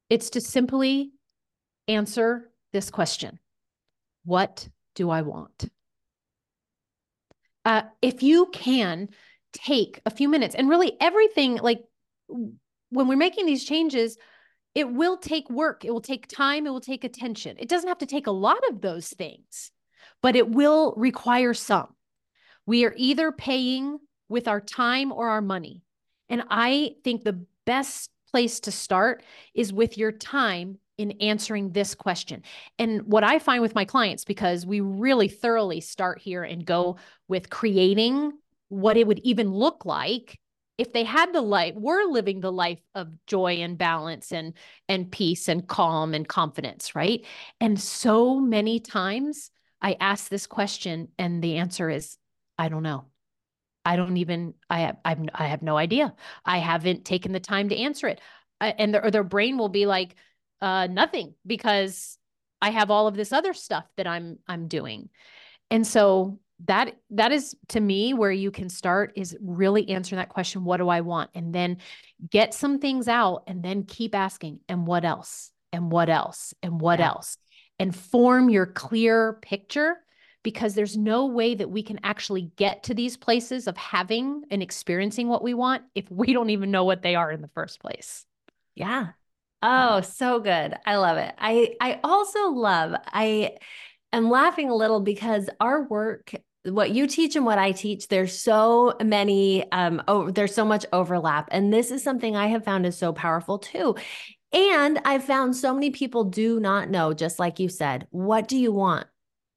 It's 0.10 0.32
to 0.32 0.42
simply 0.42 1.12
answer 1.88 2.50
this 2.74 2.90
question. 2.90 3.40
What 4.24 4.68
do 4.96 5.12
I 5.12 5.22
want? 5.22 5.70
Uh, 7.68 7.82
if 8.02 8.24
you 8.24 8.46
can 8.54 9.10
take 9.52 10.00
a 10.06 10.10
few 10.10 10.30
minutes 10.30 10.56
and 10.56 10.70
really 10.70 10.96
everything 11.02 11.58
like 11.58 11.82
when 12.30 13.08
we're 13.10 13.18
making 13.18 13.46
these 13.46 13.66
changes, 13.66 14.18
it 14.74 14.90
will 14.90 15.18
take 15.18 15.50
work, 15.50 15.84
it 15.84 15.92
will 15.92 16.00
take 16.00 16.28
time, 16.28 16.66
it 16.66 16.70
will 16.70 16.80
take 16.80 17.04
attention. 17.04 17.58
It 17.60 17.68
doesn't 17.68 17.90
have 17.90 17.98
to 17.98 18.06
take 18.06 18.26
a 18.26 18.32
lot 18.32 18.64
of 18.70 18.80
those 18.80 19.10
things, 19.10 19.72
but 20.22 20.38
it 20.38 20.50
will 20.50 20.94
require 20.96 21.54
some. 21.54 21.90
We 22.66 22.86
are 22.86 22.94
either 22.96 23.34
paying 23.34 23.98
with 24.30 24.48
our 24.48 24.62
time 24.62 25.12
or 25.12 25.28
our 25.28 25.42
money. 25.42 25.82
And 26.30 26.44
I 26.50 26.96
think 27.04 27.26
the 27.26 27.44
best 27.66 28.10
place 28.32 28.62
to 28.62 28.72
start 28.72 29.24
is 29.54 29.74
with 29.74 29.98
your 29.98 30.14
time 30.14 30.78
in 30.98 31.12
answering 31.22 31.72
this 31.72 31.96
question. 31.96 32.44
And 32.80 33.02
what 33.04 33.24
I 33.24 33.40
find 33.40 33.62
with 33.62 33.76
my 33.76 33.86
clients, 33.86 34.26
because 34.26 34.66
we 34.66 34.80
really 34.80 35.28
thoroughly 35.28 35.82
start 35.82 36.20
here 36.20 36.44
and 36.44 36.66
go 36.66 36.98
with 37.28 37.50
creating 37.50 38.34
what 38.70 38.98
it 38.98 39.08
would 39.08 39.20
even 39.20 39.52
look 39.52 39.86
like 39.86 40.40
if 40.78 40.94
they 40.94 41.04
had 41.04 41.34
the 41.34 41.42
life 41.42 41.74
were 41.76 42.06
living 42.06 42.40
the 42.40 42.52
life 42.52 42.80
of 42.94 43.08
joy 43.26 43.56
and 43.56 43.78
balance 43.78 44.32
and 44.32 44.54
and 44.88 45.12
peace 45.12 45.48
and 45.48 45.68
calm 45.68 46.14
and 46.14 46.28
confidence 46.28 46.96
right? 46.96 47.26
And 47.60 47.80
so 47.80 48.40
many 48.40 48.80
times 48.80 49.52
i 49.82 49.96
ask 50.00 50.30
this 50.30 50.48
question 50.48 51.10
and 51.18 51.44
the 51.44 51.58
answer 51.58 51.90
is 51.90 52.18
i 52.58 52.70
don't 52.70 52.84
know. 52.84 53.06
I 53.86 53.96
don't 53.96 54.18
even 54.18 54.54
i 54.70 54.80
have 54.82 54.98
I've, 55.06 55.20
i 55.34 55.48
have 55.48 55.62
no 55.62 55.78
idea. 55.78 56.14
I 56.46 56.60
haven't 56.60 57.06
taken 57.06 57.32
the 57.32 57.40
time 57.40 57.70
to 57.70 57.78
answer 57.78 58.08
it. 58.08 58.22
And 58.60 58.94
their, 58.94 59.12
their 59.12 59.24
brain 59.24 59.58
will 59.58 59.70
be 59.70 59.86
like 59.86 60.16
uh 60.62 60.88
nothing 60.88 61.34
because 61.46 62.18
i 62.62 62.70
have 62.70 62.90
all 62.92 63.08
of 63.08 63.16
this 63.16 63.32
other 63.32 63.54
stuff 63.54 63.86
that 63.98 64.08
i'm 64.08 64.38
i'm 64.48 64.68
doing. 64.68 65.10
And 65.70 65.86
so 65.86 66.40
that 66.66 66.96
that 67.12 67.32
is 67.32 67.56
to 67.70 67.80
me 67.80 68.14
where 68.14 68.32
you 68.32 68.50
can 68.50 68.70
start 68.70 69.14
is 69.16 69.38
really 69.42 69.90
answering 69.90 70.18
that 70.18 70.30
question 70.30 70.64
what 70.64 70.78
do 70.78 70.90
i 70.90 71.02
want? 71.02 71.30
And 71.36 71.54
then 71.54 71.78
get 72.30 72.54
some 72.54 72.80
things 72.80 73.08
out 73.08 73.44
and 73.48 73.62
then 73.62 73.84
keep 73.84 74.16
asking 74.16 74.60
and 74.68 74.88
what 74.88 75.06
else? 75.06 75.52
And 75.74 75.92
what 75.92 76.10
else? 76.10 76.54
And 76.64 76.80
what 76.82 77.00
yeah. 77.00 77.10
else? 77.10 77.38
And 77.80 77.96
form 77.96 78.50
your 78.50 78.66
clear 78.66 79.34
picture 79.42 79.98
because 80.42 80.74
there's 80.74 80.98
no 80.98 81.26
way 81.28 81.54
that 81.54 81.70
we 81.70 81.84
can 81.84 82.00
actually 82.04 82.50
get 82.56 82.84
to 82.84 82.94
these 82.94 83.18
places 83.18 83.68
of 83.68 83.76
having 83.76 84.44
and 84.50 84.64
experiencing 84.64 85.28
what 85.28 85.44
we 85.44 85.54
want 85.54 85.84
if 85.94 86.10
we 86.10 86.32
don't 86.34 86.50
even 86.50 86.72
know 86.72 86.86
what 86.86 87.02
they 87.02 87.16
are 87.16 87.32
in 87.32 87.42
the 87.42 87.50
first 87.50 87.80
place. 87.80 88.26
Yeah 88.74 89.10
oh 89.62 90.02
so 90.02 90.40
good 90.40 90.76
i 90.86 90.96
love 90.98 91.18
it 91.18 91.34
i 91.40 91.76
i 91.82 92.00
also 92.04 92.50
love 92.50 92.94
i 93.08 93.52
am 94.14 94.30
laughing 94.30 94.70
a 94.70 94.76
little 94.76 95.00
because 95.00 95.50
our 95.60 95.84
work 95.88 96.34
what 96.72 96.92
you 96.92 97.08
teach 97.08 97.36
and 97.36 97.46
what 97.46 97.58
I 97.58 97.72
teach, 97.72 98.08
there's 98.08 98.38
so 98.38 98.96
many, 99.04 99.70
um, 99.72 100.02
oh, 100.08 100.32
there's 100.32 100.54
so 100.54 100.66
much 100.66 100.86
overlap. 100.92 101.50
And 101.52 101.72
this 101.72 101.92
is 101.92 102.04
something 102.04 102.36
I 102.36 102.48
have 102.48 102.64
found 102.64 102.86
is 102.86 102.98
so 102.98 103.14
powerful 103.14 103.60
too. 103.60 103.96
And 104.54 105.00
I've 105.06 105.24
found 105.24 105.56
so 105.56 105.74
many 105.74 105.92
people 105.92 106.26
do 106.26 106.60
not 106.60 106.90
know, 106.90 107.14
just 107.14 107.40
like 107.40 107.60
you 107.60 107.70
said, 107.70 108.08
what 108.12 108.48
do 108.48 108.58
you 108.58 108.72
want? 108.72 109.08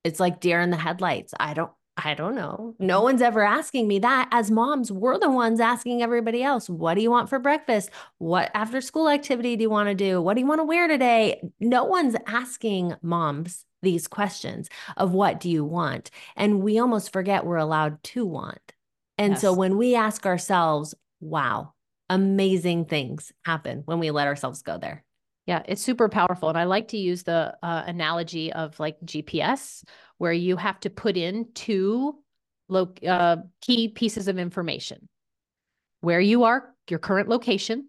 It's 0.05 0.21
like 0.21 0.41
deer 0.41 0.61
in 0.61 0.71
the 0.71 0.77
headlights. 0.77 1.33
I 1.39 1.55
don't, 1.55 1.71
I 2.03 2.15
don't 2.15 2.35
know. 2.35 2.75
No 2.79 3.03
one's 3.03 3.23
ever 3.23 3.43
asking 3.43 3.89
me 3.89 3.99
that. 4.01 4.29
As 4.33 4.51
moms, 4.51 4.91
we're 4.91 5.19
the 5.19 5.31
ones 5.31 5.61
asking 5.61 6.03
everybody 6.03 6.43
else, 6.43 6.69
what 6.69 6.95
do 6.95 7.03
you 7.03 7.11
want 7.11 7.29
for 7.29 7.39
breakfast? 7.39 7.91
What 8.19 8.51
after 8.55 8.81
school 8.81 9.09
activity 9.09 9.57
do 9.57 9.63
you 9.63 9.71
want 9.71 9.89
to 9.89 9.95
do? 9.95 10.21
What 10.21 10.35
do 10.35 10.41
you 10.41 10.47
want 10.47 10.61
to 10.61 10.65
wear 10.65 10.89
today? 10.89 11.43
No 11.59 11.85
one's 11.85 12.17
asking 12.27 12.95
moms 13.03 13.65
these 13.83 14.07
questions 14.07 14.69
of 14.97 15.13
what 15.13 15.41
do 15.41 15.49
you 15.49 15.65
want? 15.65 16.11
And 16.37 16.63
we 16.63 16.79
almost 16.79 17.13
forget 17.13 17.47
we're 17.47 17.57
allowed 17.57 18.03
to 18.05 18.27
want. 18.27 18.73
And 19.19 19.33
yes. 19.33 19.41
so 19.41 19.53
when 19.53 19.77
we 19.77 19.95
ask 19.95 20.27
ourselves, 20.27 20.95
wow, 21.21 21.75
amazing 22.09 22.87
things 22.87 23.33
happen 23.45 23.83
when 23.85 23.99
we 23.99 24.11
let 24.11 24.27
ourselves 24.27 24.63
go 24.63 24.79
there. 24.79 25.05
Yeah, 25.47 25.63
it's 25.67 25.83
super 25.83 26.09
powerful. 26.09 26.49
And 26.49 26.59
I 26.59 26.65
like 26.65 26.89
to 26.89 26.99
use 26.99 27.23
the 27.23 27.57
uh, 27.63 27.83
analogy 27.87 28.53
of 28.53 28.79
like 28.79 29.01
GPS, 29.05 29.83
where 30.21 30.35
you 30.35 30.55
have 30.55 30.79
to 30.79 30.91
put 30.91 31.17
in 31.17 31.47
two 31.55 32.15
uh, 32.71 33.37
key 33.63 33.89
pieces 33.89 34.29
of 34.29 34.39
information 34.39 35.09
where 36.03 36.21
you 36.21 36.45
are, 36.45 36.75
your 36.91 36.99
current 36.99 37.27
location, 37.27 37.89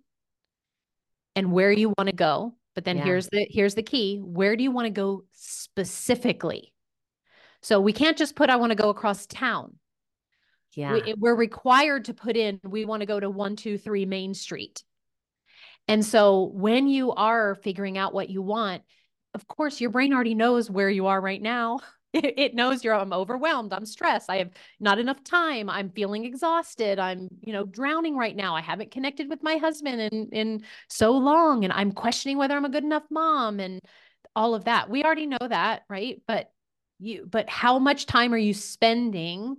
and 1.35 1.51
where 1.51 1.73
you 1.73 1.93
want 1.97 2.07
to 2.07 2.15
go. 2.15 2.55
But 2.73 2.85
then 2.85 2.99
yeah. 2.99 3.03
here's 3.03 3.27
the 3.27 3.45
here's 3.49 3.75
the 3.75 3.83
key. 3.83 4.21
Where 4.23 4.55
do 4.55 4.63
you 4.63 4.71
want 4.71 4.85
to 4.85 4.91
go 4.91 5.25
specifically? 5.33 6.73
So 7.63 7.81
we 7.81 7.91
can't 7.91 8.17
just 8.17 8.37
put 8.37 8.49
I 8.49 8.55
want 8.55 8.69
to 8.69 8.77
go 8.77 8.87
across 8.87 9.25
town. 9.25 9.75
Yeah. 10.73 10.93
We, 10.93 11.13
we're 11.17 11.35
required 11.35 12.05
to 12.05 12.13
put 12.13 12.37
in 12.37 12.61
we 12.63 12.85
want 12.85 13.01
to 13.01 13.05
go 13.05 13.19
to 13.19 13.29
123 13.29 14.05
Main 14.05 14.33
Street. 14.33 14.85
And 15.89 16.05
so 16.05 16.49
when 16.53 16.87
you 16.87 17.11
are 17.11 17.55
figuring 17.55 17.97
out 17.97 18.13
what 18.13 18.29
you 18.29 18.41
want, 18.41 18.83
of 19.33 19.45
course 19.49 19.81
your 19.81 19.89
brain 19.89 20.13
already 20.13 20.33
knows 20.33 20.71
where 20.71 20.89
you 20.89 21.07
are 21.07 21.19
right 21.19 21.41
now. 21.41 21.81
It, 22.23 22.53
knows 22.55 22.83
you're 22.83 22.93
I'm 22.93 23.13
overwhelmed, 23.13 23.71
I'm 23.71 23.85
stressed, 23.85 24.29
I 24.29 24.37
have 24.37 24.51
not 24.81 24.99
enough 24.99 25.23
time, 25.23 25.69
I'm 25.69 25.89
feeling 25.89 26.25
exhausted, 26.25 26.99
I'm, 26.99 27.29
you 27.41 27.53
know, 27.53 27.65
drowning 27.65 28.17
right 28.17 28.35
now. 28.35 28.53
I 28.55 28.61
haven't 28.61 28.91
connected 28.91 29.29
with 29.29 29.41
my 29.43 29.55
husband 29.55 30.01
in 30.01 30.29
in 30.33 30.63
so 30.89 31.11
long 31.11 31.63
and 31.63 31.71
I'm 31.71 31.93
questioning 31.93 32.37
whether 32.37 32.55
I'm 32.55 32.65
a 32.65 32.69
good 32.69 32.83
enough 32.83 33.03
mom 33.09 33.59
and 33.61 33.79
all 34.35 34.55
of 34.55 34.65
that. 34.65 34.89
We 34.89 35.03
already 35.03 35.25
know 35.25 35.37
that, 35.39 35.83
right? 35.89 36.21
But 36.27 36.51
you 36.99 37.27
but 37.29 37.49
how 37.49 37.79
much 37.79 38.05
time 38.05 38.33
are 38.33 38.37
you 38.37 38.53
spending 38.53 39.57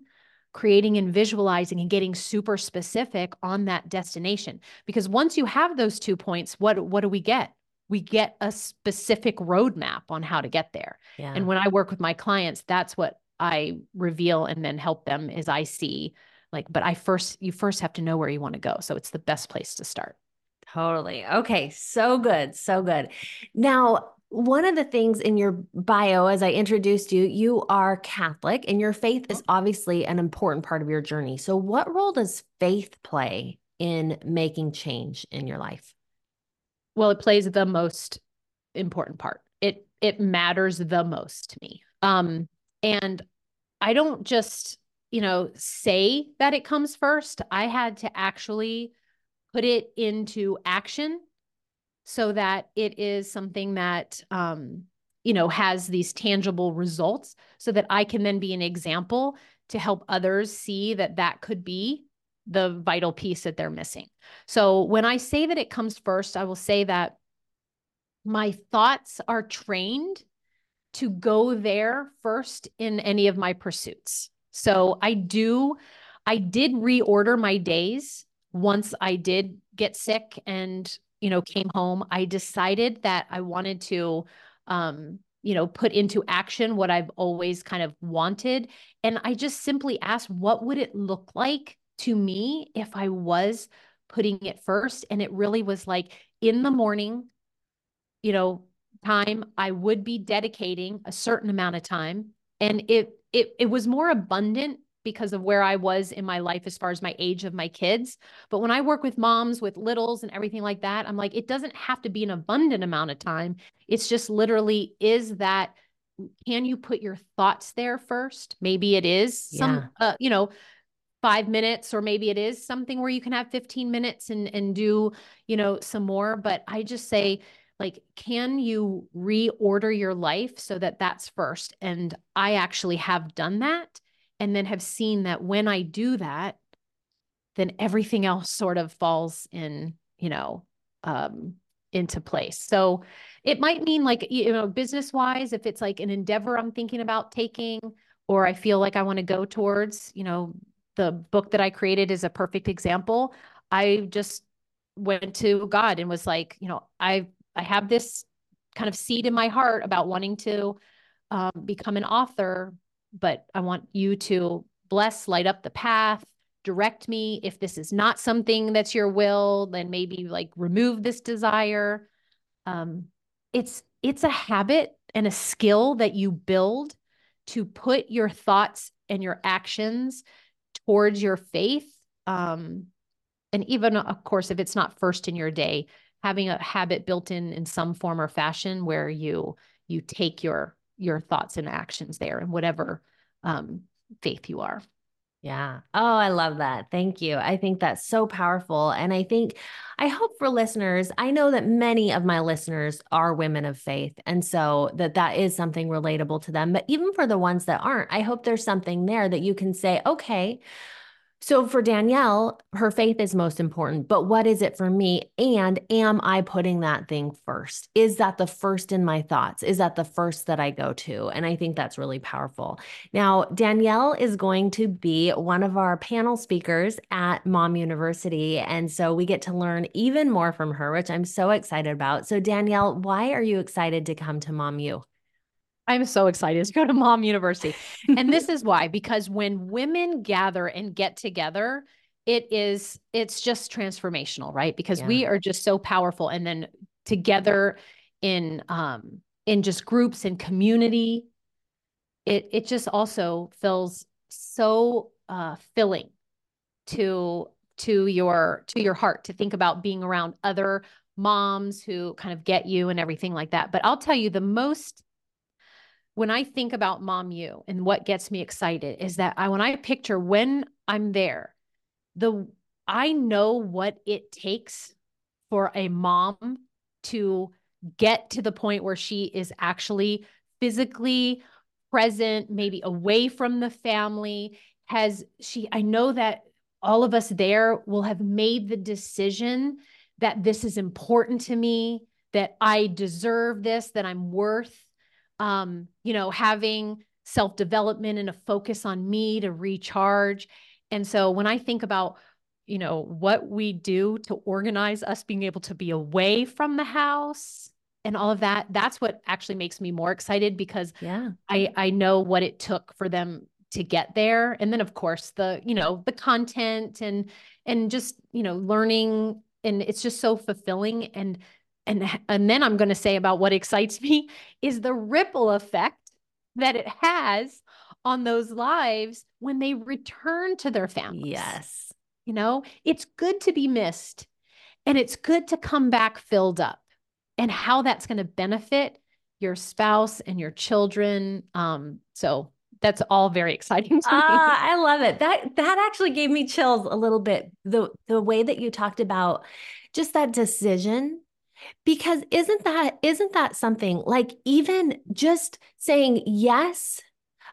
creating 0.53 0.99
and 0.99 1.13
visualizing 1.13 1.81
and 1.81 1.89
getting 1.91 2.15
super 2.15 2.57
specific 2.57 3.33
on 3.43 3.65
that 3.65 3.89
destination 3.89 4.61
because 4.87 5.09
once 5.09 5.37
you 5.37 5.47
have 5.47 5.77
those 5.77 5.99
two 5.99 6.17
points 6.17 6.55
what 6.61 6.79
what 6.79 7.01
do 7.01 7.09
we 7.09 7.21
get 7.21 7.53
we 7.93 8.01
get 8.01 8.37
a 8.41 8.51
specific 8.51 9.37
roadmap 9.37 10.03
on 10.09 10.23
how 10.23 10.41
to 10.41 10.49
get 10.49 10.73
there. 10.73 10.99
Yeah. 11.19 11.35
and 11.37 11.47
when 11.47 11.59
i 11.59 11.69
work 11.69 11.91
with 11.91 12.01
my 12.01 12.15
clients 12.15 12.63
that's 12.67 12.97
what 12.97 13.21
i 13.39 13.77
reveal 13.95 14.47
and 14.47 14.65
then 14.65 14.79
help 14.79 15.05
them 15.05 15.29
is 15.29 15.47
i 15.47 15.65
see 15.65 16.15
like 16.53 16.67
but 16.71 16.83
i 16.83 16.95
first 16.95 17.37
you 17.41 17.53
first 17.53 17.81
have 17.81 17.93
to 17.95 18.03
know 18.03 18.17
where 18.17 18.31
you 18.31 18.41
want 18.41 18.55
to 18.55 18.61
go. 18.61 18.77
So 18.81 18.97
it's 18.97 19.11
the 19.11 19.19
best 19.19 19.49
place 19.49 19.75
to 19.77 19.85
start. 19.85 20.17
Totally. 20.73 21.27
Okay. 21.27 21.69
So 21.71 22.19
good. 22.19 22.57
So 22.57 22.83
good. 22.83 23.11
Now 23.55 24.13
one 24.33 24.65
of 24.65 24.75
the 24.77 24.85
things 24.85 25.21
in 25.21 25.37
your 25.37 25.53
bio, 25.75 26.27
as 26.27 26.43
I 26.43 26.53
introduced 26.53 27.13
you, 27.13 27.25
you 27.25 27.67
are 27.69 27.99
Catholic 27.99 28.65
and 28.67 28.81
your 28.81 28.95
faith 28.95 29.27
is 29.29 29.41
oh. 29.43 29.57
obviously 29.57 30.07
an 30.07 30.19
important 30.19 30.65
part 30.65 30.81
of 30.81 30.89
your 30.89 31.03
journey. 31.03 31.37
So, 31.37 31.55
what 31.57 31.95
role 31.95 32.13
does 32.13 32.43
faith 32.59 32.97
play 33.03 33.59
in 33.79 34.19
making 34.25 34.73
change 34.73 35.27
in 35.31 35.47
your 35.47 35.59
life? 35.59 35.95
Well, 36.95 37.11
it 37.11 37.19
plays 37.21 37.51
the 37.51 37.67
most 37.67 38.21
important 38.75 39.19
part. 39.19 39.41
It 39.61 39.87
it 40.01 40.21
matters 40.21 40.79
the 40.79 41.05
most 41.05 41.51
to 41.51 41.59
me. 41.63 41.83
Um, 42.03 42.49
and 42.83 43.23
I 43.81 43.93
don't 43.93 44.25
just, 44.25 44.79
you 45.11 45.21
know, 45.21 45.51
say 45.55 46.27
that 46.39 46.55
it 46.55 46.65
comes 46.65 46.97
first. 46.97 47.43
I 47.51 47.67
had 47.67 47.99
to 47.99 48.17
actually 48.17 48.93
put 49.53 49.65
it 49.65 49.91
into 49.97 50.59
action 50.65 51.21
so 52.05 52.33
that 52.33 52.69
it 52.75 52.99
is 52.99 53.31
something 53.31 53.75
that 53.75 54.23
um, 54.31 54.85
you 55.25 55.35
know 55.35 55.49
has 55.49 55.87
these 55.87 56.13
tangible 56.13 56.73
results 56.73 57.37
so 57.59 57.71
that 57.71 57.87
i 57.91 58.03
can 58.05 58.25
then 58.25 58.41
be 58.41 58.53
an 58.55 58.63
example 58.63 59.37
to 59.69 59.79
help 59.79 60.05
others 60.09 60.53
see 60.53 60.95
that 60.95 61.17
that 61.17 61.41
could 61.41 61.65
be 61.65 62.05
the 62.47 62.81
vital 62.85 63.13
piece 63.13 63.43
that 63.43 63.57
they're 63.57 63.71
missing. 63.71 64.07
So 64.47 64.83
when 64.85 65.05
i 65.05 65.17
say 65.17 65.47
that 65.47 65.59
it 65.59 65.71
comes 65.71 65.99
first 65.99 66.37
i 66.37 66.45
will 66.45 66.57
say 66.57 66.85
that 66.85 67.17
my 68.25 68.53
thoughts 68.71 69.21
are 69.27 69.43
trained 69.43 70.23
to 70.95 71.11
go 71.11 71.55
there 71.55 72.13
first 72.23 72.69
in 72.79 73.01
any 73.01 73.29
of 73.29 73.37
my 73.37 73.53
pursuits. 73.53 74.31
So 74.51 74.99
i 75.01 75.15
do 75.15 75.77
i 76.27 76.37
did 76.37 76.73
reorder 76.73 77.39
my 77.39 77.57
days 77.59 78.27
once 78.53 78.95
i 79.01 79.17
did 79.17 79.59
get 79.75 79.97
sick 79.97 80.39
and 80.47 80.99
you 81.23 81.31
know, 81.31 81.41
came 81.41 81.71
home, 81.73 82.05
I 82.11 82.25
decided 82.25 83.05
that 83.05 83.27
I 83.31 83.43
wanted 83.43 83.81
to, 83.83 84.25
um, 84.67 85.21
you 85.43 85.55
know, 85.55 85.69
put 85.69 85.93
into 85.93 86.25
action 86.27 86.75
what 86.75 86.91
I've 86.91 87.11
always 87.15 87.63
kind 87.63 87.83
of 87.83 87.95
wanted. 88.01 88.69
And 89.05 89.21
I 89.23 89.35
just 89.35 89.63
simply 89.63 90.01
asked, 90.03 90.29
what 90.29 90.65
would 90.65 90.79
it 90.79 90.97
look 90.97 91.31
like 91.37 91.79
to 92.03 92.15
me 92.15 92.71
if 92.75 92.95
I 92.95 93.09
was 93.09 93.69
putting 94.09 94.45
it 94.45 94.61
first? 94.61 95.07
And 95.11 95.21
it 95.21 95.33
really 95.33 95.63
was 95.63 95.87
like 95.87 96.13
in 96.41 96.63
the 96.63 96.71
morning, 96.71 97.27
you 98.23 98.33
know, 98.33 98.65
time, 99.05 99.45
I 99.59 99.71
would 99.71 100.05
be 100.05 100.19
dedicating 100.19 101.01
a 101.05 101.13
certain 101.13 101.51
amount 101.51 101.77
of 101.77 101.83
time. 101.83 102.27
And 102.61 102.85
it, 102.89 103.11
it, 103.33 103.55
it 103.59 103.67
was 103.67 103.89
more 103.89 104.11
abundant 104.11 104.79
because 105.05 105.33
of 105.33 105.43
where 105.43 105.63
I 105.63 105.75
was 105.77 106.13
in 106.13 106.25
my 106.25 106.39
life 106.39 106.63
as 106.67 106.79
far 106.79 106.91
as 106.91 107.03
my 107.03 107.17
age 107.19 107.43
of 107.43 107.53
my 107.53 107.67
kids. 107.67 108.19
But 108.51 108.61
when 108.61 108.71
I 108.71 108.83
work 108.83 109.03
with 109.03 109.19
moms 109.19 109.61
with 109.61 109.77
littles 109.77 110.23
and 110.23 110.31
everything 110.31 110.63
like 110.63 110.83
that, 110.83 111.09
I'm 111.09 111.17
like, 111.17 111.35
it 111.35 111.49
doesn't 111.49 111.75
have 111.75 112.01
to 112.03 112.09
be 112.09 112.23
an 112.23 112.31
abundant 112.31 112.85
amount 112.85 113.11
of 113.11 113.19
time. 113.19 113.57
It's 113.89 114.09
just 114.09 114.31
literally, 114.31 114.95
is 115.01 115.37
that, 115.39 115.75
can 116.47 116.65
you 116.65 116.77
put 116.77 117.01
your 117.01 117.19
thoughts 117.37 117.73
there 117.73 117.99
first? 117.99 118.55
Maybe 118.61 118.95
it 118.95 119.05
is 119.05 119.43
some, 119.43 119.91
yeah. 119.99 120.07
uh, 120.07 120.15
you 120.21 120.31
know, 120.31 120.51
five 121.23 121.49
minutes, 121.49 121.95
or 121.95 122.03
maybe 122.03 122.29
it 122.29 122.37
is 122.37 122.67
something 122.67 123.01
where 123.01 123.09
you 123.09 123.21
can 123.21 123.33
have 123.33 123.51
15 123.51 123.91
minutes 123.91 124.29
and, 124.29 124.53
and 124.55 124.75
do, 124.75 125.13
you 125.47 125.57
know, 125.57 125.79
some 125.81 126.03
more. 126.03 126.37
But 126.37 126.65
I 126.69 126.83
just 126.83 127.09
say, 127.09 127.41
like 127.79 128.03
can 128.15 128.59
you 128.59 129.09
reorder 129.17 129.97
your 129.97 130.15
life 130.15 130.59
so 130.59 130.79
that 130.79 131.01
that's 131.01 131.31
first 131.31 131.75
and 131.81 132.15
i 132.37 132.55
actually 132.55 132.95
have 132.97 133.35
done 133.35 133.61
that 133.61 133.99
and 134.43 134.57
then 134.57 134.67
have 134.67 134.83
seen 134.83 135.23
that 135.23 135.41
when 135.41 135.69
I 135.69 135.83
do 135.83 136.17
that, 136.17 136.57
then 137.55 137.75
everything 137.79 138.27
else 138.27 138.51
sort 138.51 138.77
of 138.77 138.93
falls 138.95 139.47
in, 139.53 139.95
you 140.19 140.31
know, 140.31 140.65
um, 141.05 141.55
into 141.93 142.21
place. 142.21 142.59
So 142.59 143.05
it 143.45 143.61
might 143.61 143.85
mean 143.85 144.03
like, 144.03 144.27
you 144.33 144.53
know, 144.53 144.67
business 144.67 145.13
wise, 145.13 145.53
if 145.53 145.65
it's 145.65 145.81
like 145.81 146.01
an 146.01 146.11
endeavor 146.11 146.59
I'm 146.59 146.73
thinking 146.73 147.01
about 147.01 147.31
taking, 147.31 147.79
or 148.27 148.45
I 148.45 148.55
feel 148.55 148.81
like 148.81 148.97
I 148.97 149.03
want 149.03 149.19
to 149.19 149.23
go 149.23 149.45
towards, 149.45 150.11
you 150.13 150.25
know, 150.25 150.55
the 150.97 151.13
book 151.13 151.53
that 151.53 151.61
I 151.61 151.71
created 151.71 152.11
is 152.11 152.25
a 152.25 152.31
perfect 152.31 152.69
example. 152.69 153.35
I 153.71 154.07
just 154.11 154.45
went 154.97 155.37
to 155.37 155.67
God 155.69 155.99
and 155.99 156.09
was 156.09 156.27
like, 156.27 156.57
you 156.61 156.69
know, 156.69 156.87
I 157.01 157.29
I 157.57 157.63
have 157.63 157.89
this 157.89 158.25
kind 158.75 158.89
of 158.89 158.95
seed 158.95 159.27
in 159.27 159.35
my 159.35 159.49
heart 159.49 159.85
about 159.85 160.09
wanting 160.09 160.37
to 160.37 160.77
um, 161.31 161.53
become 161.65 161.97
an 161.97 162.05
author, 162.05 162.75
but 163.19 163.45
I 163.55 163.61
want 163.61 163.89
you 163.93 164.17
to 164.17 164.65
bless, 164.89 165.29
light 165.29 165.47
up 165.47 165.63
the 165.63 165.71
path, 165.71 166.25
direct 166.65 167.09
me. 167.09 167.41
If 167.43 167.59
this 167.59 167.79
is 167.79 167.93
not 167.93 168.19
something 168.19 168.73
that's 168.73 168.95
your 168.95 169.09
will, 169.09 169.67
then 169.67 169.91
maybe 169.91 170.29
like 170.29 170.51
remove 170.57 171.03
this 171.03 171.21
desire. 171.21 172.09
Um, 172.67 173.07
it's 173.53 173.83
it's 174.03 174.25
a 174.25 174.31
habit 174.31 174.93
and 175.15 175.27
a 175.27 175.31
skill 175.31 175.97
that 175.97 176.15
you 176.15 176.31
build 176.31 176.95
to 177.49 177.65
put 177.65 178.11
your 178.11 178.29
thoughts 178.29 178.91
and 179.09 179.23
your 179.23 179.41
actions 179.45 180.25
towards 180.87 181.23
your 181.23 181.37
faith. 181.37 181.87
Um, 182.27 182.87
and 183.53 183.69
even 183.69 183.97
of 183.97 184.25
course, 184.25 184.51
if 184.51 184.59
it's 184.59 184.77
not 184.77 184.99
first 184.99 185.29
in 185.29 185.37
your 185.37 185.51
day, 185.51 185.87
having 186.23 186.49
a 186.49 186.63
habit 186.63 187.07
built 187.07 187.31
in 187.31 187.53
in 187.53 187.67
some 187.67 187.95
form 187.95 188.21
or 188.21 188.29
fashion 188.29 188.85
where 188.85 189.09
you 189.09 189.57
you 189.89 190.01
take 190.01 190.43
your 190.43 190.77
your 190.97 191.21
thoughts 191.21 191.57
and 191.57 191.69
actions 191.69 192.19
there 192.19 192.39
and 192.39 192.53
whatever 192.53 193.03
um, 193.43 193.83
faith 194.23 194.49
you 194.49 194.61
are. 194.61 194.83
Yeah. 195.43 195.81
Oh, 195.93 196.17
I 196.17 196.29
love 196.29 196.59
that. 196.59 196.93
Thank 196.93 197.21
you. 197.21 197.37
I 197.37 197.57
think 197.57 197.81
that's 197.81 198.07
so 198.07 198.29
powerful. 198.29 198.91
And 198.93 199.13
I 199.13 199.25
think, 199.25 199.57
I 199.99 200.07
hope 200.07 200.39
for 200.39 200.49
listeners, 200.49 201.11
I 201.19 201.33
know 201.33 201.51
that 201.51 201.67
many 201.67 202.13
of 202.13 202.25
my 202.25 202.39
listeners 202.39 203.03
are 203.11 203.35
women 203.35 203.65
of 203.65 203.77
faith. 203.77 204.15
And 204.25 204.45
so 204.45 204.91
that 204.95 205.15
that 205.15 205.37
is 205.37 205.57
something 205.57 205.89
relatable 205.89 206.43
to 206.43 206.53
them. 206.53 206.73
But 206.73 206.85
even 206.87 207.13
for 207.13 207.27
the 207.27 207.39
ones 207.39 207.65
that 207.65 207.81
aren't, 207.83 208.13
I 208.13 208.21
hope 208.21 208.45
there's 208.45 208.63
something 208.63 209.05
there 209.05 209.29
that 209.29 209.43
you 209.43 209.53
can 209.55 209.75
say, 209.75 210.01
okay, 210.07 210.61
so 211.43 211.67
for 211.67 211.83
Danielle, 211.83 212.61
her 212.73 212.93
faith 212.93 213.19
is 213.19 213.35
most 213.35 213.59
important, 213.59 214.07
but 214.07 214.27
what 214.27 214.47
is 214.47 214.63
it 214.63 214.77
for 214.77 214.89
me? 214.89 215.25
And 215.37 215.81
am 215.91 216.21
I 216.23 216.41
putting 216.43 216.81
that 216.81 217.09
thing 217.09 217.33
first? 217.45 217.89
Is 217.97 218.17
that 218.17 218.39
the 218.39 218.47
first 218.47 218.93
in 218.93 219.05
my 219.05 219.23
thoughts? 219.23 219.65
Is 219.65 219.79
that 219.79 219.97
the 219.97 220.05
first 220.05 220.47
that 220.47 220.61
I 220.61 220.71
go 220.71 220.93
to? 220.93 221.31
And 221.31 221.45
I 221.45 221.57
think 221.57 221.75
that's 221.75 221.99
really 221.99 222.21
powerful. 222.21 222.79
Now, 223.13 223.45
Danielle 223.47 224.13
is 224.13 224.37
going 224.37 224.71
to 224.73 224.87
be 224.87 225.31
one 225.31 225.65
of 225.65 225.77
our 225.77 225.97
panel 225.97 226.37
speakers 226.37 227.01
at 227.11 227.45
Mom 227.45 227.75
University. 227.75 228.61
And 228.61 228.89
so 228.89 229.13
we 229.13 229.27
get 229.27 229.43
to 229.43 229.53
learn 229.53 229.89
even 229.95 230.31
more 230.31 230.53
from 230.53 230.73
her, 230.75 230.93
which 230.93 231.11
I'm 231.11 231.25
so 231.25 231.51
excited 231.51 231.93
about. 231.93 232.29
So, 232.29 232.39
Danielle, 232.39 232.95
why 232.95 233.33
are 233.33 233.43
you 233.43 233.59
excited 233.59 234.07
to 234.07 234.15
come 234.15 234.39
to 234.41 234.53
Mom 234.53 234.79
U? 234.79 235.03
I'm 235.87 236.05
so 236.05 236.27
excited 236.27 236.65
to 236.65 236.73
go 236.73 236.87
to 236.87 236.93
Mom 236.93 237.25
University. 237.25 237.75
and 238.09 238.33
this 238.33 238.49
is 238.49 238.63
why, 238.63 238.89
because 238.89 239.29
when 239.29 239.69
women 239.69 240.23
gather 240.23 240.67
and 240.67 240.95
get 240.95 241.17
together, 241.17 241.85
it 242.25 242.53
is, 242.53 242.99
it's 243.13 243.41
just 243.41 243.73
transformational, 243.73 244.55
right? 244.55 244.77
Because 244.77 245.01
yeah. 245.01 245.07
we 245.07 245.27
are 245.27 245.39
just 245.39 245.65
so 245.65 245.79
powerful. 245.79 246.29
And 246.29 246.47
then 246.47 246.69
together 247.05 247.79
in, 248.21 248.63
um, 248.69 249.21
in 249.45 249.63
just 249.63 249.85
groups 249.85 250.25
and 250.25 250.39
community, 250.39 251.25
it, 252.27 252.49
it 252.53 252.67
just 252.69 252.87
also 252.87 253.51
feels 253.61 254.07
so, 254.29 255.11
uh, 255.29 255.57
filling 255.75 256.11
to, 256.87 257.49
to 257.79 258.07
your, 258.07 258.63
to 258.69 258.81
your 258.81 258.95
heart 258.95 259.25
to 259.25 259.33
think 259.33 259.53
about 259.53 259.83
being 259.83 260.05
around 260.05 260.35
other 260.45 260.85
moms 261.17 261.83
who 261.83 262.15
kind 262.15 262.33
of 262.33 262.45
get 262.45 262.67
you 262.67 262.89
and 262.89 263.01
everything 263.01 263.35
like 263.35 263.51
that. 263.51 263.73
But 263.73 263.85
I'll 263.85 263.97
tell 263.97 264.15
you 264.15 264.31
the 264.31 264.41
most 264.41 265.03
when 266.15 266.31
I 266.31 266.45
think 266.45 266.73
about 266.73 267.03
Mom 267.03 267.31
U 267.33 267.65
and 267.67 267.85
what 267.85 268.05
gets 268.05 268.31
me 268.31 268.41
excited 268.41 268.99
is 269.01 269.17
that 269.17 269.35
I 269.37 269.49
when 269.49 269.61
I 269.61 269.77
picture 269.77 270.19
when 270.19 270.67
I'm 270.87 271.13
there, 271.13 271.55
the 272.17 272.47
I 272.87 273.13
know 273.13 273.55
what 273.55 273.99
it 274.07 274.33
takes 274.33 274.95
for 275.49 275.71
a 275.75 275.89
mom 275.89 276.59
to 277.05 277.51
get 277.97 278.31
to 278.31 278.43
the 278.43 278.53
point 278.53 278.85
where 278.85 278.97
she 278.97 279.25
is 279.25 279.53
actually 279.59 280.27
physically 280.61 281.43
present, 281.91 282.51
maybe 282.51 282.81
away 282.85 283.29
from 283.29 283.61
the 283.61 283.71
family. 283.71 284.59
Has 284.87 285.25
she, 285.41 285.69
I 285.73 285.83
know 285.83 286.13
that 286.13 286.43
all 286.83 287.05
of 287.05 287.15
us 287.15 287.29
there 287.29 287.83
will 287.87 288.03
have 288.03 288.21
made 288.21 288.69
the 288.69 288.77
decision 288.77 289.79
that 290.19 290.43
this 290.43 290.65
is 290.65 290.77
important 290.77 291.43
to 291.43 291.57
me, 291.57 292.03
that 292.33 292.57
I 292.61 292.87
deserve 292.87 293.63
this, 293.63 293.91
that 293.91 294.07
I'm 294.07 294.31
worth 294.31 294.75
um, 295.39 295.89
you 296.03 296.13
know, 296.13 296.31
having 296.31 297.05
self 297.25 297.57
development 297.57 298.19
and 298.19 298.29
a 298.29 298.35
focus 298.47 298.85
on 298.85 299.09
me 299.09 299.41
to 299.41 299.53
recharge. 299.53 300.49
And 300.91 301.07
so 301.07 301.31
when 301.31 301.47
I 301.47 301.59
think 301.59 301.83
about, 301.83 302.17
you 302.67 302.79
know, 302.79 303.03
what 303.03 303.49
we 303.49 303.73
do 303.73 304.19
to 304.27 304.35
organize 304.35 305.03
us 305.03 305.25
being 305.25 305.43
able 305.45 305.61
to 305.63 305.75
be 305.75 305.91
away 305.91 306.45
from 306.45 306.77
the 306.77 306.85
house 306.85 307.71
and 308.05 308.17
all 308.17 308.31
of 308.31 308.41
that, 308.41 308.67
that's 308.71 309.01
what 309.01 309.21
actually 309.27 309.55
makes 309.55 309.81
me 309.81 309.93
more 309.93 310.13
excited 310.13 310.57
because 310.57 310.93
yeah. 311.01 311.31
I 311.49 311.73
I 311.77 311.91
know 311.91 312.21
what 312.21 312.43
it 312.43 312.59
took 312.59 312.95
for 312.97 313.09
them 313.09 313.47
to 313.73 313.83
get 313.83 314.15
there. 314.15 314.57
And 314.61 314.73
then 314.73 314.81
of 314.81 314.95
course 314.95 315.31
the, 315.31 315.61
you 315.65 315.75
know, 315.75 316.03
the 316.05 316.13
content 316.13 317.01
and 317.01 317.31
and 317.65 317.91
just, 317.91 318.17
you 318.33 318.43
know, 318.43 318.57
learning 318.57 319.41
and 319.65 319.83
it's 319.83 320.03
just 320.03 320.21
so 320.21 320.37
fulfilling 320.37 321.07
and 321.15 321.39
and 321.87 322.09
and 322.29 322.49
then 322.49 322.63
I'm 322.63 322.77
going 322.77 322.89
to 322.89 322.95
say 322.95 323.17
about 323.17 323.39
what 323.39 323.53
excites 323.53 324.01
me 324.01 324.29
is 324.63 324.81
the 324.81 324.95
ripple 324.95 325.51
effect 325.51 325.97
that 326.57 326.77
it 326.77 326.87
has 327.01 327.63
on 328.05 328.25
those 328.25 328.51
lives 328.51 329.25
when 329.39 329.59
they 329.59 329.75
return 329.75 330.57
to 330.59 330.71
their 330.71 330.89
families. 330.89 331.33
Yes. 331.33 331.93
You 332.27 332.35
know, 332.35 332.63
it's 332.85 333.05
good 333.17 333.41
to 333.43 333.53
be 333.53 333.69
missed 333.69 334.27
and 334.87 334.99
it's 334.99 335.17
good 335.17 335.49
to 335.49 335.57
come 335.57 335.91
back 335.91 336.19
filled 336.19 336.61
up 336.61 336.81
and 337.39 337.51
how 337.51 337.83
that's 337.83 338.07
going 338.07 338.19
to 338.19 338.25
benefit 338.25 338.99
your 339.41 339.57
spouse 339.57 340.21
and 340.21 340.39
your 340.39 340.51
children. 340.51 341.45
Um, 341.55 342.01
so 342.13 342.53
that's 342.81 343.03
all 343.11 343.31
very 343.31 343.55
exciting 343.55 344.01
to 344.01 344.11
me. 344.11 344.23
I 344.23 344.77
love 344.77 345.01
it. 345.03 345.21
That 345.21 345.57
that 345.57 345.87
actually 345.89 346.11
gave 346.11 346.31
me 346.31 346.47
chills 346.47 346.87
a 346.91 346.97
little 346.97 347.21
bit. 347.21 347.51
The 347.65 347.91
the 348.09 348.21
way 348.21 348.43
that 348.43 348.59
you 348.59 348.71
talked 348.71 349.01
about 349.01 349.45
just 349.95 350.15
that 350.15 350.33
decision 350.33 351.21
because 351.85 352.23
isn't 352.31 352.65
that 352.65 352.99
isn't 353.03 353.33
that 353.33 353.57
something 353.57 354.03
like 354.07 354.33
even 354.45 354.99
just 355.13 355.59
saying 355.79 356.23
yes 356.27 357.01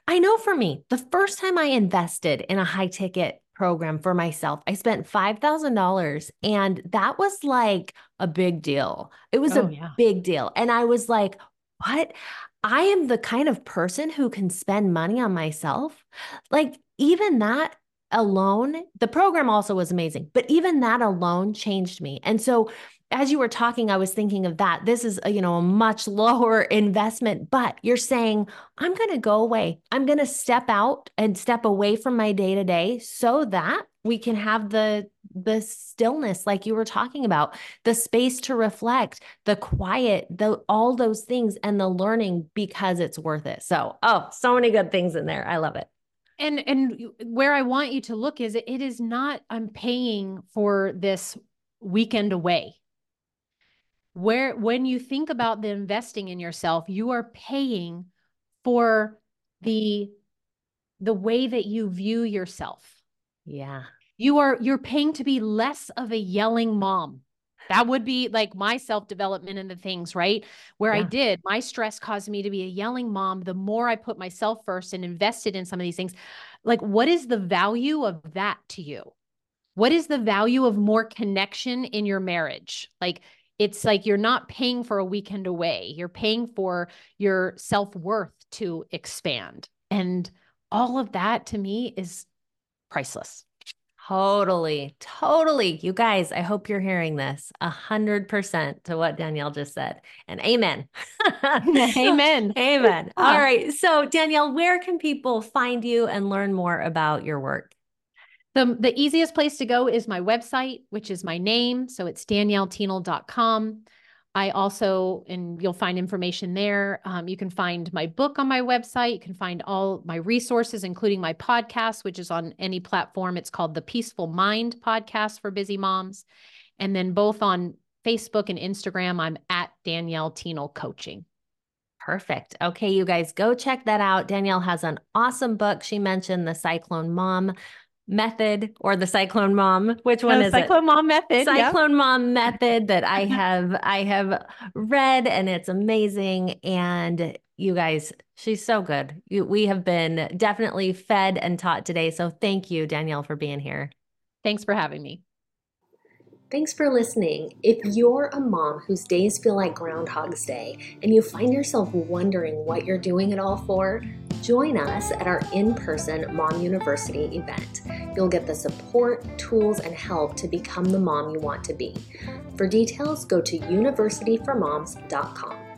I 0.10 0.18
know 0.18 0.40
for 0.40 0.56
me, 0.56 0.82
the 0.90 0.98
first 0.98 1.38
time 1.38 1.60
I 1.60 1.66
invested 1.66 2.42
in 2.42 2.58
a 2.58 2.66
high 2.66 2.88
ticket 2.88 3.44
program 3.54 4.00
for 4.00 4.16
myself, 4.16 4.60
I 4.66 4.74
spent 4.74 5.08
$5,000 5.08 6.32
and 6.42 6.82
that 6.86 7.20
was 7.20 7.44
like 7.44 7.94
a 8.18 8.26
big 8.26 8.64
deal. 8.64 9.12
It 9.32 9.38
was 9.38 9.56
oh, 9.56 9.68
a 9.68 9.72
yeah. 9.72 9.90
big 9.98 10.24
deal. 10.24 10.52
And 10.56 10.72
I 10.72 10.86
was 10.86 11.10
like, 11.10 11.40
what? 11.86 12.12
I 12.64 12.82
am 12.82 13.06
the 13.06 13.20
kind 13.20 13.48
of 13.48 13.64
person 13.64 14.10
who 14.10 14.32
can 14.32 14.50
spend 14.50 14.96
money 14.96 15.22
on 15.22 15.32
myself. 15.32 16.04
Like, 16.50 16.80
even 16.98 17.38
that 17.40 17.76
alone, 18.10 18.82
the 19.00 19.08
program 19.08 19.48
also 19.48 19.76
was 19.76 19.92
amazing, 19.92 20.32
but 20.34 20.50
even 20.50 20.80
that 20.80 21.04
alone 21.04 21.54
changed 21.54 22.02
me. 22.02 22.20
And 22.24 22.42
so, 22.42 22.72
as 23.12 23.32
you 23.32 23.40
were 23.40 23.48
talking, 23.48 23.90
I 23.90 23.98
was 23.98 24.14
thinking 24.14 24.46
of 24.46 24.58
that. 24.58 24.86
This 24.86 25.04
is, 25.04 25.20
a, 25.24 25.32
you 25.32 25.42
know, 25.42 25.56
a 25.56 25.62
much 25.62 26.08
lower 26.22 26.62
investment, 26.62 27.50
but 27.50 27.78
you're 27.82 27.98
saying, 27.98 28.48
I'm 28.78 28.94
going 28.94 29.12
to 29.12 29.18
go 29.18 29.42
away. 29.42 29.80
I'm 29.92 30.06
going 30.06 30.20
to 30.20 30.26
step 30.26 30.70
out 30.70 31.10
and 31.18 31.38
step 31.38 31.66
away 31.66 31.96
from 31.96 32.16
my 32.16 32.32
day 32.32 32.56
to 32.56 32.64
day 32.64 33.00
so 33.00 33.46
that 33.46 33.86
we 34.04 34.18
can 34.18 34.36
have 34.36 34.70
the 34.70 35.10
the 35.36 35.62
stillness 35.62 36.48
like 36.48 36.66
you 36.66 36.74
were 36.74 36.86
talking 36.86 37.26
about 37.26 37.56
the 37.84 37.94
space 37.94 38.40
to 38.40 38.56
reflect 38.56 39.22
the 39.46 39.56
quiet 39.56 40.26
the 40.30 40.54
all 40.68 40.96
those 40.96 41.24
things 41.24 41.56
and 41.64 41.80
the 41.80 41.88
learning 41.88 42.50
because 42.56 43.00
it's 43.00 43.20
worth 43.20 43.46
it 43.46 43.62
so 43.62 43.98
oh 44.02 44.28
so 44.32 44.56
many 44.56 44.72
good 44.72 44.92
things 44.92 45.16
in 45.16 45.26
there 45.26 45.48
i 45.48 45.58
love 45.58 45.76
it 45.76 45.88
and 46.40 46.68
and 46.68 47.10
where 47.26 47.54
i 47.54 47.62
want 47.62 47.92
you 47.92 48.02
to 48.02 48.16
look 48.16 48.42
is 48.42 48.56
it 48.56 48.82
is 48.82 49.00
not 49.00 49.42
i'm 49.50 49.70
paying 49.70 50.42
for 50.54 50.92
this 50.96 51.38
weekend 51.80 52.34
away 52.34 52.74
where 54.14 54.56
when 54.56 54.86
you 54.86 55.00
think 55.00 55.30
about 55.30 55.62
the 55.62 55.70
investing 55.70 56.28
in 56.28 56.40
yourself 56.40 56.86
you 56.88 57.12
are 57.12 57.32
paying 57.34 58.06
for 58.64 59.20
the 59.62 60.10
the 61.00 61.14
way 61.14 61.48
that 61.48 61.66
you 61.66 61.90
view 61.90 62.24
yourself 62.24 63.00
yeah. 63.50 63.84
You 64.18 64.38
are 64.40 64.58
you're 64.62 64.78
paying 64.78 65.14
to 65.14 65.24
be 65.24 65.40
less 65.40 65.90
of 65.98 66.12
a 66.12 66.18
yelling 66.18 66.78
mom. 66.78 67.22
That 67.70 67.88
would 67.88 68.04
be 68.04 68.30
like 68.30 68.56
my 68.56 68.78
self 68.78 69.08
development 69.08 69.58
and 69.58 69.70
the 69.70 69.76
things, 69.76 70.16
right? 70.16 70.44
Where 70.78 70.94
yeah. 70.94 71.02
I 71.02 71.04
did, 71.04 71.42
my 71.44 71.60
stress 71.60 72.00
caused 72.00 72.30
me 72.30 72.44
to 72.44 72.50
be 72.50 72.64
a 72.64 72.68
yelling 72.68 73.12
mom. 73.12 73.42
The 73.42 73.54
more 73.54 73.88
I 73.88 73.96
put 73.96 74.18
myself 74.18 74.64
first 74.66 74.94
and 74.94 75.04
invested 75.04 75.56
in 75.56 75.66
some 75.66 75.80
of 75.80 75.84
these 75.84 75.96
things, 75.96 76.14
like 76.64 76.82
what 76.82 77.08
is 77.08 77.28
the 77.28 77.38
value 77.38 78.06
of 78.06 78.22
that 78.34 78.58
to 78.70 78.82
you? 78.82 79.14
What 79.76 79.92
is 79.92 80.08
the 80.08 80.18
value 80.18 80.66
of 80.66 80.78
more 80.78 81.06
connection 81.06 81.86
in 81.86 82.06
your 82.06 82.20
marriage? 82.20 82.90
Like 83.00 83.22
it's 83.60 83.84
like 83.84 84.06
you're 84.06 84.18
not 84.18 84.48
paying 84.48 84.84
for 84.84 84.98
a 84.98 85.06
weekend 85.06 85.46
away, 85.46 85.94
you're 85.96 86.08
paying 86.08 86.48
for 86.48 86.90
your 87.18 87.54
self 87.58 87.96
worth 87.96 88.32
to 88.52 88.86
expand. 88.92 89.70
And 89.92 90.30
all 90.72 90.98
of 90.98 91.12
that 91.12 91.48
to 91.48 91.58
me 91.58 91.94
is 91.96 92.26
priceless. 92.90 93.46
Totally. 94.08 94.96
Totally. 95.00 95.78
You 95.84 95.94
guys, 95.94 96.32
I 96.32 96.42
hope 96.42 96.68
you're 96.68 96.80
hearing 96.80 97.16
this 97.16 97.52
a 97.62 97.70
hundred 97.70 98.28
percent 98.28 98.84
to 98.86 98.98
what 98.98 99.18
Danielle 99.18 99.52
just 99.52 99.76
said. 99.76 100.02
And 100.28 100.40
amen. 100.42 100.88
amen. 101.44 102.54
amen. 102.58 103.12
All 103.16 103.38
right. 103.38 103.72
So 103.72 104.06
Danielle, 104.06 104.56
where 104.56 104.80
can 104.80 104.98
people 104.98 105.44
find 105.44 105.86
you 105.86 106.08
and 106.08 106.28
learn 106.28 106.56
more 106.56 106.82
about 106.82 107.24
your 107.24 107.40
work? 107.40 107.76
The, 108.56 108.78
the 108.80 109.00
easiest 109.00 109.36
place 109.36 109.58
to 109.58 109.66
go 109.66 109.88
is 109.88 110.08
my 110.08 110.22
website, 110.22 110.82
which 110.90 111.12
is 111.12 111.24
my 111.24 111.38
name. 111.38 111.88
So 111.88 112.08
it's 112.08 112.26
daniellethienel.com. 112.26 113.84
I 114.36 114.52
also, 114.52 115.24
and 115.28 115.62
you'll 115.62 115.74
find 115.74 115.98
information 115.98 116.54
there. 116.54 117.02
Um, 117.04 117.28
you 117.28 117.36
can 117.36 117.50
find 117.50 117.92
my 117.94 118.06
book 118.06 118.38
on 118.38 118.48
my 118.48 118.62
website. 118.62 119.14
You 119.14 119.20
can 119.20 119.34
find 119.34 119.64
all 119.66 120.04
my 120.06 120.16
resources, 120.16 120.84
including 120.84 121.20
my 121.20 121.34
podcast, 121.34 122.04
which 122.04 122.20
is 122.20 122.30
on 122.30 122.54
any 122.60 122.80
platform. 122.80 123.38
It's 123.38 123.50
called 123.50 123.74
the 123.74 123.82
Peaceful 123.82 124.28
Mind 124.28 124.76
Podcast 124.86 125.42
for 125.42 125.52
Busy 125.52 125.78
Moms. 125.78 126.26
And 126.78 126.96
then 126.96 127.14
both 127.14 127.42
on 127.42 127.74
Facebook 128.06 128.50
and 128.50 128.60
Instagram, 128.60 129.20
I'm 129.20 129.38
at 129.50 129.72
Danielle 129.84 130.32
Thienel 130.32 130.74
Coaching. 130.74 131.26
Perfect. 132.00 132.56
Okay, 132.62 132.90
you 132.90 133.06
guys 133.06 133.34
go 133.34 133.54
check 133.54 133.86
that 133.86 134.00
out. 134.00 134.28
Danielle 134.28 134.62
has 134.62 134.84
an 134.84 135.00
awesome 135.14 135.58
book. 135.58 135.84
She 135.84 136.00
mentioned 136.00 136.48
the 136.48 136.56
Cyclone 136.56 137.12
Mom 137.12 137.54
method 138.10 138.74
or 138.82 138.96
the 138.96 139.08
cyclone 139.08 139.54
mom 139.54 139.96
which 140.04 140.24
one 140.24 140.42
is 140.42 140.52
the 140.52 140.60
cyclone 140.60 140.84
it? 140.84 140.88
mom 140.88 141.08
method 141.08 141.46
cyclone 141.46 141.92
yeah. 141.92 141.96
mom 141.96 142.34
method 142.34 142.88
that 142.88 143.04
i 143.04 143.26
have 143.26 143.80
i 143.84 144.04
have 144.04 144.46
read 144.74 145.28
and 145.28 145.48
it's 145.48 145.70
amazing 145.70 146.60
and 146.64 147.38
you 147.56 147.76
guys 147.76 148.12
she's 148.36 148.66
so 148.66 148.82
good 148.82 149.22
you, 149.28 149.46
we 149.46 149.68
have 149.68 149.86
been 149.86 150.30
definitely 150.36 150.92
fed 150.92 151.38
and 151.38 151.60
taught 151.60 151.86
today 151.86 152.10
so 152.10 152.30
thank 152.30 152.72
you 152.72 152.88
danielle 152.88 153.24
for 153.24 153.36
being 153.36 153.60
here 153.60 153.92
thanks 154.44 154.64
for 154.64 154.74
having 154.74 155.04
me 155.04 155.22
Thanks 156.52 156.74
for 156.74 156.92
listening. 156.92 157.54
If 157.62 157.78
you're 157.86 158.32
a 158.34 158.40
mom 158.40 158.80
whose 158.80 159.04
days 159.04 159.38
feel 159.38 159.56
like 159.56 159.76
Groundhog's 159.76 160.44
Day 160.48 160.80
and 161.04 161.14
you 161.14 161.22
find 161.22 161.54
yourself 161.54 161.94
wondering 161.94 162.66
what 162.66 162.86
you're 162.86 162.98
doing 162.98 163.30
it 163.30 163.38
all 163.38 163.58
for, 163.58 164.02
join 164.42 164.78
us 164.78 165.12
at 165.12 165.28
our 165.28 165.42
in 165.54 165.74
person 165.74 166.36
Mom 166.36 166.62
University 166.62 167.38
event. 167.38 167.82
You'll 168.16 168.28
get 168.28 168.48
the 168.48 168.56
support, 168.56 169.26
tools, 169.38 169.80
and 169.80 169.96
help 169.96 170.36
to 170.38 170.48
become 170.48 170.86
the 170.86 171.00
mom 171.00 171.32
you 171.32 171.40
want 171.40 171.64
to 171.66 171.74
be. 171.74 171.96
For 172.58 172.68
details, 172.68 173.26
go 173.26 173.42
to 173.42 173.60
universityformoms.com. 173.60 175.69